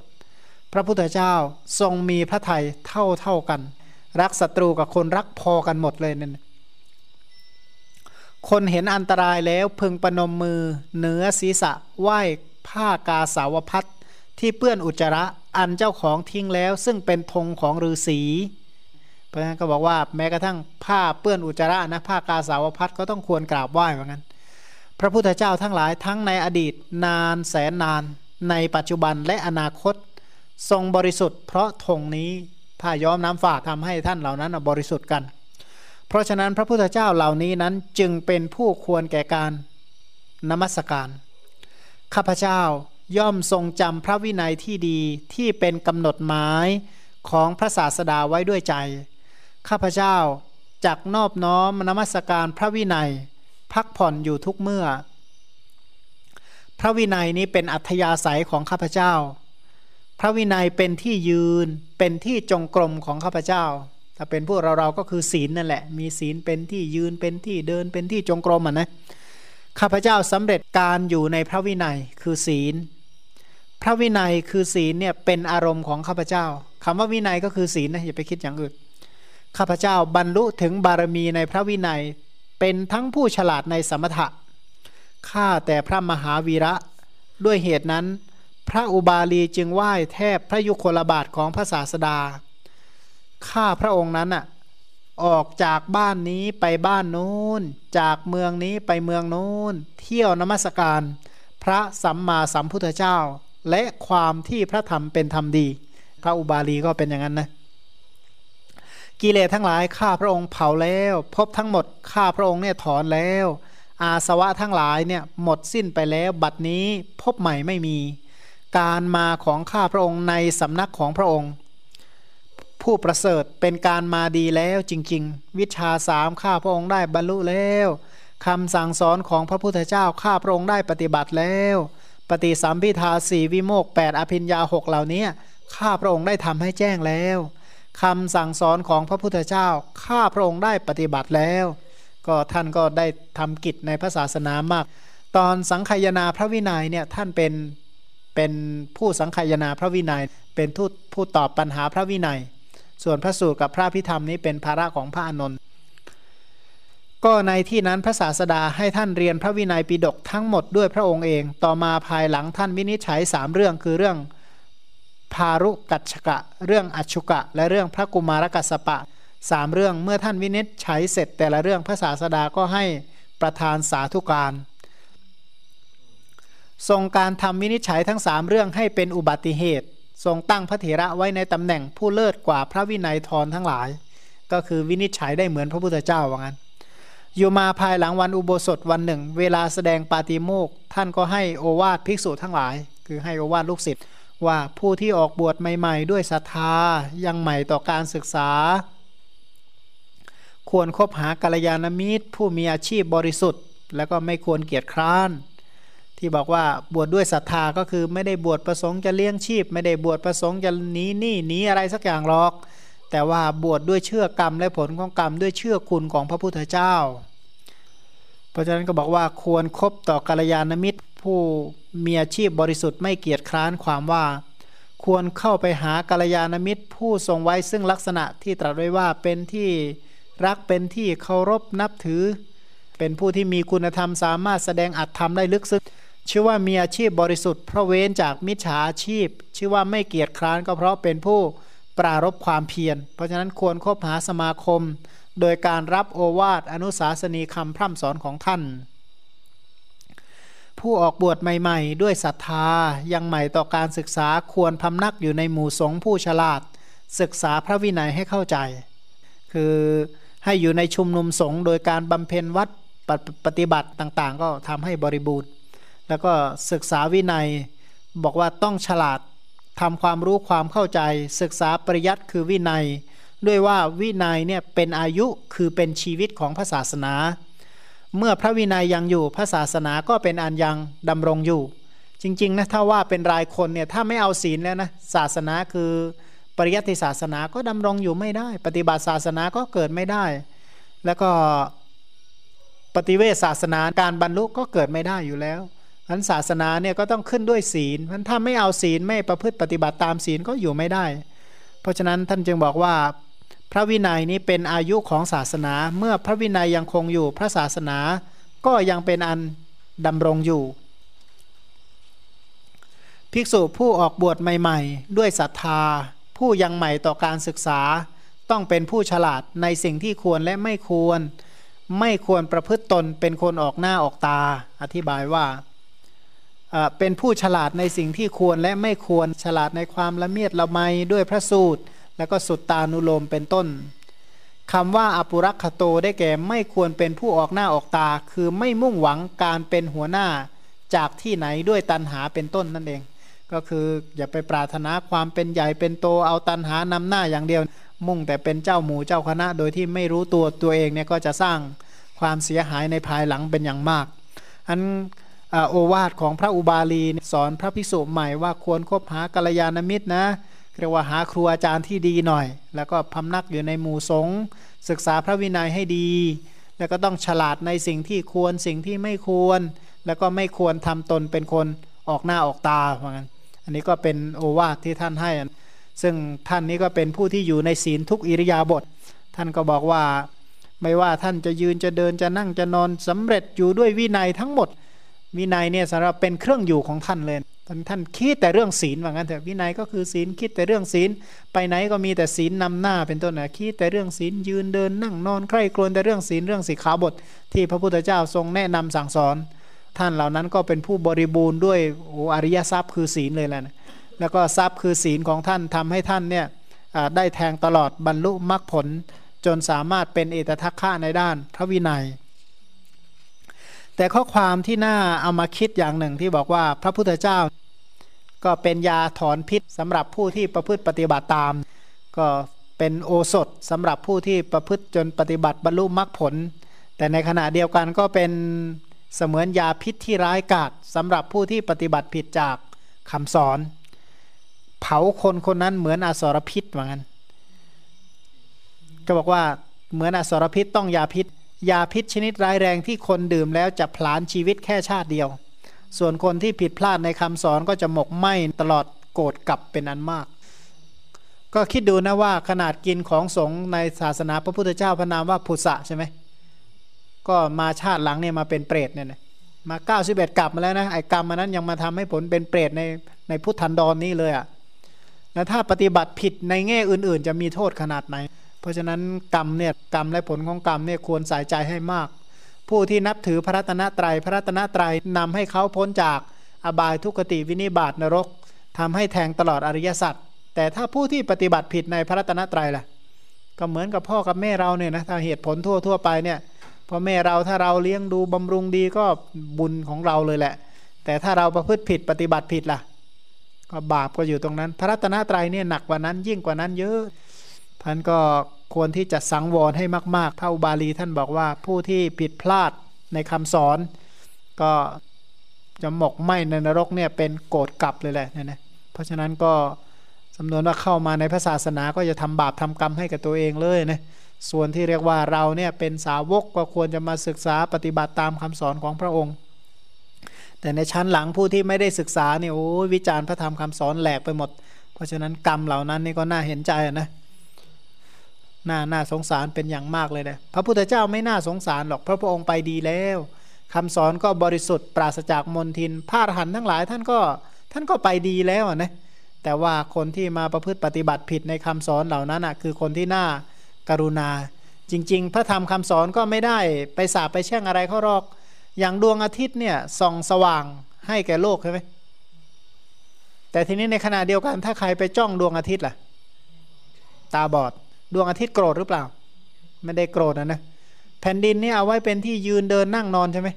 [0.72, 1.34] พระพุทธเจ้า
[1.80, 3.60] ทรงมีพระทัยเท่าเท่ากัน
[4.20, 6.36] รักศัตรูกับคนรักพอกันหมดเลยนั่น
[8.48, 10.60] คนเห็นอันตรายแล้วพึงประนมมือ
[10.96, 12.20] เหนือศีรษะไหว้
[12.68, 13.84] ผ้ากาสาวพัด
[14.38, 15.24] ที่เปื้อนอุจจาระ
[15.56, 18.20] อันเจ้าของทิ้งแล้ว ซึ่งเป็นธงของฤาษี
[19.28, 24.22] เพราะฉะนั้นก็บอกว่าแม้กระทั่งผ้าเปื้อนอุจจาระนะผ้ากาสาวพัดก็ต้องควรกราบไหว้เหมือนกัน
[25.00, 26.72] พระพุทธเจ้าทั้งหลายทั้งในอดีต
[27.04, 28.02] นานแสนนาน
[28.50, 29.94] ในปัจจุบันและอนาคต
[30.70, 32.30] ทรงบริสุทธิ์เพราะธงนี้
[32.80, 35.22] ผ้าย้อมน้ำฝาดทำให้ท่านเหล่านั้นบริสุทธิ์กัน
[36.08, 39.52] เพราะฉะนั้นพระพุทธเจ้าเหล่านี้นั้นจึงเป็นผู้ควรแก่การ
[40.50, 41.08] นมัสการ
[42.14, 42.60] ข้าพเจ้า
[43.18, 45.00] ย่อมทรงจำพระวินัยที่ดี
[45.34, 46.68] ที่เป็นกำหนดหมาย
[47.30, 48.74] ของพระศาสดาไว้ด้วยใจ
[49.68, 50.16] ข้าพเจ้า
[50.84, 53.10] จักนอบน้อมนมัสการพระวินัย
[53.72, 54.86] พักผ่อนอยู่ทุกเมื่อ
[56.80, 59.12] พระวินัยนี้เป็นอัธยาศัยของข้าพเจ้า
[60.20, 61.66] พระวินัยเป็นที่ยืน
[61.98, 63.64] เป็นที่จงกรมของข้าพเจ้า
[64.16, 68.88] ถ้าเป็นพวกเราเราก็คือศีลนั่นแหละ มีศีลเป็นที่ยืนเป็นที่เดินเป็นที่จงกรมอะนะ
[69.80, 72.74] ข้าพเจ้าสำเร็จการอยู่ในพระวินัยคือศีล
[73.82, 76.44] พระวินัยคือศีลเนี่ยเป็นอารมณ์ของข้าพเจ้า
[76.84, 78.72] คำว่าวินัยก็คือศีลนะอย่าไปคิดอย่างอื่น
[79.56, 82.02] ข้าพเจ้าบรรลุถึงบารมีในพระวินัย
[82.60, 84.26] เป็นทั้งผู้ฉลาดในสมถะ
[85.30, 86.74] ข้าแต่พระมหาวีระ
[87.44, 88.04] ด้วยเหตุนั้น
[88.68, 92.18] พระอุบาลีจึงไหว้แทบพระยุคลบาทของพระศาสดา
[93.50, 94.44] ข้าพระองค์นั้นน่ะ
[95.24, 97.62] ออกจากบ้านนี้ไปบ้านนู้น
[97.98, 101.02] จากเมืองนี้ไปเมืองนู้น เที่ยวนมัสการ
[101.64, 103.16] พระสัมมาสัมพุทธเจ้า
[103.70, 105.66] และความที่พระธรรมเป็นธรรมดี
[106.22, 107.48] พระอุบาลีก็เป็นอย่างนั้นนะ
[109.20, 113.46] กิเลสทั้งหลายข้าพระองค์เผาแล้ว พบทั้งหมดข้าพระองค์เนี่ยถอนแล้ว
[114.02, 116.84] อาสวะทั้งหลายเนี่ยหมดสิ้นไปแล้ว บัดนี้
[117.22, 117.98] พบใหม่ไม่มี
[118.78, 121.50] การมาของข้าพระองค์ในสำนักของพระองค์
[122.84, 127.88] ผู้ประเสริฐเป็นการมาดีแล้วจริง ๆ วิชาสามข้าพระองค์ได้บรรลุแล้ว
[128.46, 131.76] คำสั่งสอนของพระพุทธเจ้าข้าพระองค์ได้ปฏิบัติแล้ว
[132.30, 135.24] ปฏิสัมพิทาสี่วิโมกแปดอภิญญาหกเหล่านี้
[135.76, 137.38] ข้าพระองค์ได้ทำให้แจ้งแล้ว
[138.02, 139.68] คำสั่งสอนของพระพุทธเจ้า
[140.04, 141.64] ข้าพระองค์ได้ปฏิบัติแล้ว
[142.26, 143.06] ก็ท่านก็ได้
[143.38, 144.84] ทำกิจในพระศาสนามาก
[145.36, 147.52] ตอนสังขยนาพระวินัยเนี่ยท่านเป็น
[148.34, 148.52] เป็น
[148.96, 150.22] ผู้สังขยนาพระวินัย
[150.56, 152.40] เป็นผู้ผู้ตอบปัญหาพระวินัย
[153.02, 155.58] ส่วนพระสูตรกับพระพิธรรมนี้เป็นภาระของพระอานนท์
[157.24, 164.16] ก็ในที่นั้นพระศาสดาให้ท่านเรียนพระวินัยปิฎกทั้งหมดด้วยพระองค์เอง ต่อมาภายหลังท่านวินิจฉัยสามเรื่องคือเรื่อง
[165.34, 168.98] พารุกัจกะ เรื่องอชุกะ และเรื่องพระกุมารกัสปะ
[169.50, 172.84] สามเรื่องเมื่อท่านวินิจฉัยเสร็จ แต่ละเรื่องพระศาสดาก็ให้
[173.40, 174.52] ประธานสาธุการ
[176.88, 179.86] ทรงการทำวินิจฉัยทั้งสามเรื่องให้เป็นอุบัติเหตุ
[180.24, 183.88] ทรงตั้งพระเถระไว้ในตำแหน่งผู้เลิศกว่าพระวินัยทรทั้งหลาย
[184.52, 186.56] ก็คือวินิจฉัยได้เหมือนพระพุทธเจ้าว่างั้น
[187.36, 192.74] อยู่มาภายหลังวันอุโบสถวันหนึ่ง เวลาแสดงปาติโมกท่านก็ให้โอวาทภิกษุทั้งหลาย
[193.06, 194.04] คือให้โอวาทลูกศิษย์
[194.46, 196.74] ว่าผู้ที่ออกบวชใหม่ๆ ด้วยศรัทธา
[197.24, 198.50] ยังใหม่ต่อการศึกษา
[200.70, 203.62] ควรคบหากัลยาณมิตร ผู้มีอาชีพบริสุทธิ์
[203.96, 205.30] แล้วก็ไม่ควรเกียจคร้าน
[206.18, 212.52] ที่บอกว่าบวชดด้วยศรัทธาก็คือไม่ได้บวชประสงค์จะเลี้ยงชีพ ไม่ได้บวชประสงค์จะหนีหนี้หนีอะไรสักอย่างหรอก
[213.10, 216.94] แต่ว่าบวชดด้วยเชื่อกรรมและผลของกรรมด้วยเชื่อคุณของพระพุทธเจ้า
[218.50, 221.38] เพราะฉะนั้นก็บอกว่าควรครบต่อกัลยาณมิตร ผู้
[222.04, 224.24] มีอาชีพบริสุทธิ์ไม่เกียจคร้านความว่า
[225.04, 229.70] ควรเข้าไปหากัลยาณมิตร ผู้ทรงไว้ซึ่งลักษณะที่ตรัสไว้ว่าเป็นที่
[230.46, 232.22] รักเป็นที่เคารพนับถือ
[232.98, 235.82] เป็นผู้ที่มีคุณธรรมสามารถแสดงอัตธรรมได้ลึกซึ้ง
[236.28, 241.40] ชื่อว่ามีอาชีพบริสุทธิ์เพราะเว้นจากมิจฉาชีพ ชื่อว่าไม่เกียจคร้านก็เพราะเป็นผู้
[241.98, 244.82] ปรารบความเพียร เพราะฉะนั้นควรคบหาสมาคม
[245.40, 248.62] โดยการรับโอวาทอนุสาสนีคำพร่ำสอนของท่าน
[250.80, 252.68] ผู้ออกบวชใหม่ๆ ด้วยศรัทธา
[253.12, 256.60] ยังใหม่ต่อการศึกษาควรพำนักอยู่ในหมู่สงฆ์ผู้ฉลาด
[257.20, 258.56] ศึกษาพระวินัยให้เข้าใจ
[259.52, 259.74] คือ
[260.44, 262.68] ให้อยู่ในชุมนุมสงฆ์โดยการบำเพ็ญวัด
[263.08, 263.10] ป
[263.44, 265.48] ปฏิบัติต่างๆ ก็ทำให้บริบูรณ์
[266.08, 266.32] แล้วก็
[266.70, 267.48] ศึกษาวินัย
[268.24, 269.20] บอกว่าต้องฉลาด
[269.80, 271.00] ทำความรู้ความเข้าใจ
[271.40, 272.84] ศึกษาปริยัติคือวินัย
[273.46, 277.14] ด้วยว่าวินัยเนี่ยเป็นอายุคือเป็นชีวิตของพระศาสนา
[278.18, 280.76] เมื่อพระวินัยยังอยู่พระศาสนาก็เป็นอันยัง
[281.08, 281.62] ดำรงอยู่
[282.22, 285.90] จริงๆนะถ้าว่าเป็นรายคนเนี่ยถ้าไม่เอาศีลแล้วนะศาสนาคือ
[286.56, 290.24] ปริยัติศาสนาก็ดำรงอยู่ไม่ได้ ปฏิบัติศาสนาก็เกิดไม่ได้
[291.04, 291.30] แล้วก็
[292.96, 295.60] ปฏิเวสศาสนาการบรรลุก็เกิดไม่ได้อยู่แล้ว
[296.08, 301.04] นั้นศาสนาเนี่ยก็ต้องขึ้นด้วยศีลเพราะถ้าไม่เอาศีลไม่ประพฤติปฏิบัติตามศีลก็อยู่ไม่ได้
[301.80, 302.94] เพราะฉะนั้นท่านจึงบอกว่า
[303.72, 307.98] พระวินัยนี้เป็นอายุของศาสนา เมื่อพระวินัยยังคงอยู่พระศาสนา
[308.66, 309.40] ก็ยังเป็นอัน
[310.06, 310.62] ดำรงอยู่
[313.32, 315.82] ภิกษุผู้ออกบวชใหม่ๆ ด้วยศรัทธา
[316.38, 317.80] ผู้ยังใหม่ต่อการศึกษา
[318.50, 321.20] ต้องเป็นผู้ฉลาดในสิ่งที่ควรและไม่ควร
[322.00, 324.40] ไม่ควรประพฤติตนเป็นคนออกหน้าออกตา
[324.82, 325.46] อธิบายว่า
[326.98, 330.78] เป็นผู้ฉลาดในสิ่งที่ควรและไม่ควรฉลาดในความละเมียดละไม
[331.12, 331.82] ด้วยพระสูตร
[332.16, 333.66] แล้วก็สุดตานุโลมเป็นต้น
[334.72, 340.26] คำว่าอปุรักขโตได้แก่ไม่ควรเป็นผู้ออกหน้าออกตา คือไม่มุ่งหวังการเป็นหัวหน้า
[340.94, 343.02] จากที่ไหนด้วยตันหาเป็นต้นนั่นเอง
[343.52, 347.62] ก็คืออย่าไปปรารถนาความเป็นใหญ่เป็นโตเอาตันหานำหน้าอย่างเดียว
[348.06, 351.58] มุ่งแต่เป็นเจ้าหมู่เจ้าคณะ โดยที่ไม่รู้ตัวตัวเองเนี่ยก็จะสร้าง
[352.20, 354.06] ความเสียหายในภายหลังเป็นอย่างมาก
[354.68, 354.80] อัน
[355.70, 360.24] โอวาทของพระอุบาลีสอนพระภิกษุใหม่ว่าควรคบหากัลยาณมิตรนะ
[360.78, 362.46] เรียกว่าหาครูอาจารย์ที่ดีหน่อย
[362.76, 364.38] แล้วก็พำนักอยู่ในหมู่สงฆ์
[364.88, 366.10] ศึกษาพระวินัยให้ดี
[366.78, 369.60] แล้วก็ต้องฉลาดในสิ่งที่ควรสิ่งที่ไม่ควร
[370.06, 371.66] แล้วก็ไม่ควรทำตนเป็นคน
[372.08, 373.26] ออกหน้าออกตาเหมือนกัน
[373.64, 375.30] อันนี้ก็เป็นโอวาทที่ท่านให้
[376.02, 376.14] ซึ่ง
[376.48, 378.82] ท่านนี้ก็เป็นผู้ที่อยู่ในศีลทุกอิริยาบถ
[379.36, 380.02] ท่านก็บอกว่า
[380.82, 384.68] ไม่ว่าท่านจะยืนจะเดินจะนั่งจะนอนสำเร็จอยู่ด้วยวินัยทั้งหมด
[385.38, 391.10] วินัยเนี่ยสำหรับเป็นเครื่องอยู่ของท่านเลยท่านท่านคิดแต่เรื่องศีลว่างั้นเถอะวินัยก็คือศีลคิดแต่เรื่องศีล
[391.52, 397.12] ไปไหนก็มีแต่ศีลนำหน้าเป็นต้นนะคิดแต่เรื่องศีลยืนเดินนั่งนอนใคร่ครวญแต่เรื่องศีลเรื่องสิกขาบท
[397.52, 399.36] ที่พระพุทธเจ้าทรงแนะนำสั่งสอน
[399.98, 401.78] ท่านเหล่านั้นก็เป็นผู้บริบูรณ์ด้วย
[402.34, 403.74] อริยทรัพย์คือศีลเลยแหละนะ
[404.20, 406.46] แล้วก็ทรัพย์คือศีลของท่านทำให้ท่านเนี่ย
[407.16, 408.86] ได้แทงตลอดบรรลุมรรคผล
[409.46, 412.04] จนสามารถเป็นเอตทัคคะในด้านพระวินัย
[413.96, 417.38] แต่ข้อความที่น่าเอามาคิดอย่างหนึ่งที่บอกว่าพระพุทธเจ้า
[418.44, 421.54] ก็เป็นยาถอนพิษสำหรับผู้ที่ประพฤติปฏิบัติตาม
[422.16, 422.26] ก็
[422.78, 426.34] เป็นโอสถสำหรับผู้ที่ประพฤติจนปฏิบัติบรรลุมรรคผล
[426.96, 428.30] แต่ในขณะเดียวกันก็เป็น
[429.16, 432.56] เสมือนยาพิษที่ร้ายกาจสำหรับผู้ที่ปฏิบัติผิดจาก
[433.10, 433.58] คำสอน
[434.80, 437.02] เผาคนคนนั้นเหมือนอสรพิษเหมือนกัน
[439.06, 439.42] ก็บอกว่า
[439.94, 441.26] เหมือนอสรพิษต้องยาพิษ
[441.70, 445.28] ยาพิษชนิดร้ายแรงที่คนดื่มแล้วจะผลาญชีวิตแค่ชาติเดียว
[445.98, 448.26] ส่วนคนที่ผิดพลาดในคำสอนก็จะหมกไหม
[448.60, 448.84] ตลอด
[449.14, 450.26] โกรธกลับเป็นอันมาก
[451.54, 456.02] ก็คิดดูนะว่าขนาดกินของสงในศาสนาพระพุทธเจ้าพระนามว่าพุทธะใช่ไหม
[457.28, 459.08] ก็มาชาติหลังเนี่ยมาเป็นเปรตเนี่ย
[459.70, 462.82] มา91กลับมาแล้วนะไอ้กรรมมันนั้นยังมาทำให้ผลเป็นเปรตใน
[463.28, 464.44] ในพุทธันดรนนี้เลยอะ่ะ
[465.34, 468.16] แล้วถ้าปฏิบัติผิดในแง่อื่น ๆ จะมีโทษขนาดไหน
[468.64, 469.00] เพราะฉะนั้น
[469.34, 472.08] กรรมเนี่ยกรรมและผลของกรรมเนี่ยควรใส่ใจให้มาก
[472.68, 476.18] ผู้ที่นับถือพระรัตนตรยัยพระรัตนตรัยนำให้เขาพ้นจาก
[476.64, 478.26] อบายทุกติวินิบาตนรก
[478.78, 480.14] ทำให้แทงตลอดอริยสัจ
[480.54, 482.84] แต่ถ้าผู้ที่ปฏิบัติผิดในพระรัตนตรัยล่ะ
[483.58, 486.38] ก็เหมือนกับพ่อกับแม่เราเนี่ยนะถ้าเหตุผลทั่วทั่วไปเนี่ย
[486.88, 489.04] พ่อแม่เราถ้าเราเลี้ยงดูบำรุงดีก็
[489.58, 490.54] บุญของเราเลยแหละ
[491.04, 492.78] แต่ถ้าเราประพฤติผิดปฏิบัติผิดล่ะ
[493.70, 497.00] ก็บาปก็อยู่ตรงนั้น พระรัตนตรัยเนี่ยหนักกว่านั้นยิ่งกว่านั้นเยอะ
[497.82, 498.18] ท่านก็
[498.74, 502.72] ควรที่จะสังวรให้มากๆพระอุบาลีท่านบอกว่าผู้ที่ผิดพลาด
[503.14, 503.78] ในคำสอน
[504.60, 504.72] ก็
[505.82, 508.58] จะหมกไหมในนรกเนี่ยเป็นโกรธกลับเลยแหละเนี่ยนะ
[508.92, 509.52] เพราะฉะนั้นก็
[510.36, 514.00] สำนวนว่าเข้ามาในพระศาสนาก็จะทำบาปทำกรรมให้กับตัวเองเลยนะ
[514.50, 519.34] ส่วนที่เรียกว่าเราเนี่ยเป็นสาวกก็ควรจะมาศึกษาปฏิบัติตามคำสอนของพระองค์
[520.60, 524.50] แต่ในชั้นหลังผู้ที่ไม่ได้ศึกษาเนี่ยโอ้วิจารณ์พระธรรมคำสอนแหลกไปหมด
[524.94, 527.08] เพราะฉะนั้นกรรมเหล่านั้นนี่ก็น่าเห็นใจนะ
[528.68, 533.18] น่าน่าสงสารเป็นอย่างมากเลยนะพระพุทธเจ้าไม่น่าสงสารหรอกพระพระองค์ไปดีแล้ว
[533.74, 537.18] คำสอนก็บริสุทธิ์ปราศจากมลทินพาดหันทั้งหลายท่านก็
[537.72, 538.90] ท่านก็ไปดีแล้วนะ
[539.44, 543.24] แต่ว่าคนที่มาประพฤติปฏิบัติผิดในคำสอนเหล่านั้นนะคือคนที่น่า
[543.88, 544.28] การุณา
[544.90, 546.58] จริง ๆ พระธรรมคำสอนก็ไม่ได้
[546.94, 548.24] ไปสาบไปแช่งอะไรเขาหรอก
[548.78, 550.64] อย่างดวงอาทิตย์เนี่ยส่องสว่าง
[551.08, 551.78] ให้แก่โลกใช่ไหม
[553.52, 555.94] แต่ทีนี้ในขณะเดียวกันถ้าใครไปจ้องดวงอาทิตย์ล่ะ
[557.34, 557.72] ตาบอด
[558.14, 559.02] ดวงอาทิตย์โกรธหรือเปล่า
[559.84, 560.60] ไม่ได้โกรธนะนะ
[561.20, 563.48] แผ่นดินนี่เอาไว้เป็นที่ยืนเดินนั่งนอนใช่ไหม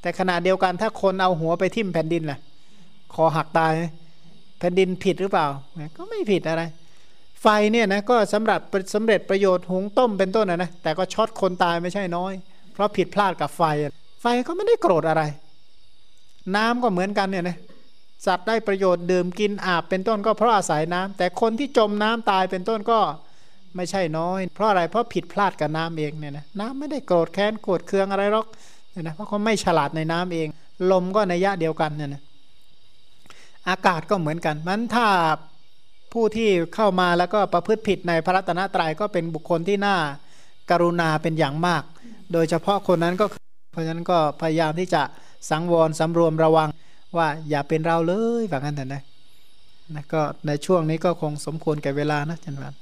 [0.00, 2.38] แต่ขณะเดียวกันถ้าคนเอาหัวไปทิ่มแผ่นดินล่ะ
[3.14, 3.72] คอหักตาย
[4.58, 5.46] แผ่นดินผิดหรือเปล่า
[5.96, 6.62] ก็ไม่ผิดอะไร
[7.42, 8.60] ไฟเนี่ยนะก็สำหรับ
[8.94, 12.32] สำเร็จประโยชน์หุงต้มเป็นต้นนะนะแต่ก็ช็อตคนตายไม่ใช่น้อย
[12.72, 13.62] เพราะผิดพลาดกับไฟ
[14.20, 15.22] ไฟก็ไม่ได้โกรธอะไร
[16.56, 17.56] น้ำก็เหมือนกันเนี่ยนะ
[18.26, 22.98] สัตว์ได้ประโยชน์ดื่มกินอาบเป็นต้นก็เพราะอาศัยน้ำแต่คนที่จมน้ำตายเป็นต้นก็
[23.76, 28.46] ไม่ใช่น้อย เพราะอะไรเพราะผิดพลาดกับน้ำเองเนี่ยนะน้ำไม่ได้โกรธแค้นโกรธเคืองอะไรหรอก
[28.90, 30.48] เนี่ยนะเพราะเขาไม่ฉลาดในน้ำเอง
[30.90, 32.22] ลมก็ในยะเดียวกันเนี่ยนะ
[33.68, 35.06] อากาศก็เหมือนกันมันถ้า
[36.12, 39.96] ผู้ที่เข้ามาแล้วก็ประพฤติผิดในพระรัตนตรัยก็เป็นบุคคลที่น่า
[40.70, 41.82] การุณาเป็นอย่างมาก
[42.32, 43.26] โดยเฉพาะคนนั้นก็
[43.72, 45.02] เพราะฉะนั้นก็พยายามที่จะ
[45.50, 46.68] สังวรสำรวมระวัง
[47.16, 49.02] ว่าอย่าเป็นเราเลยแบบนั้นแต่นะ
[49.94, 52.74] นะก็ในช่วงนี้ก็คงสมควรแก่เวลานะจันวัน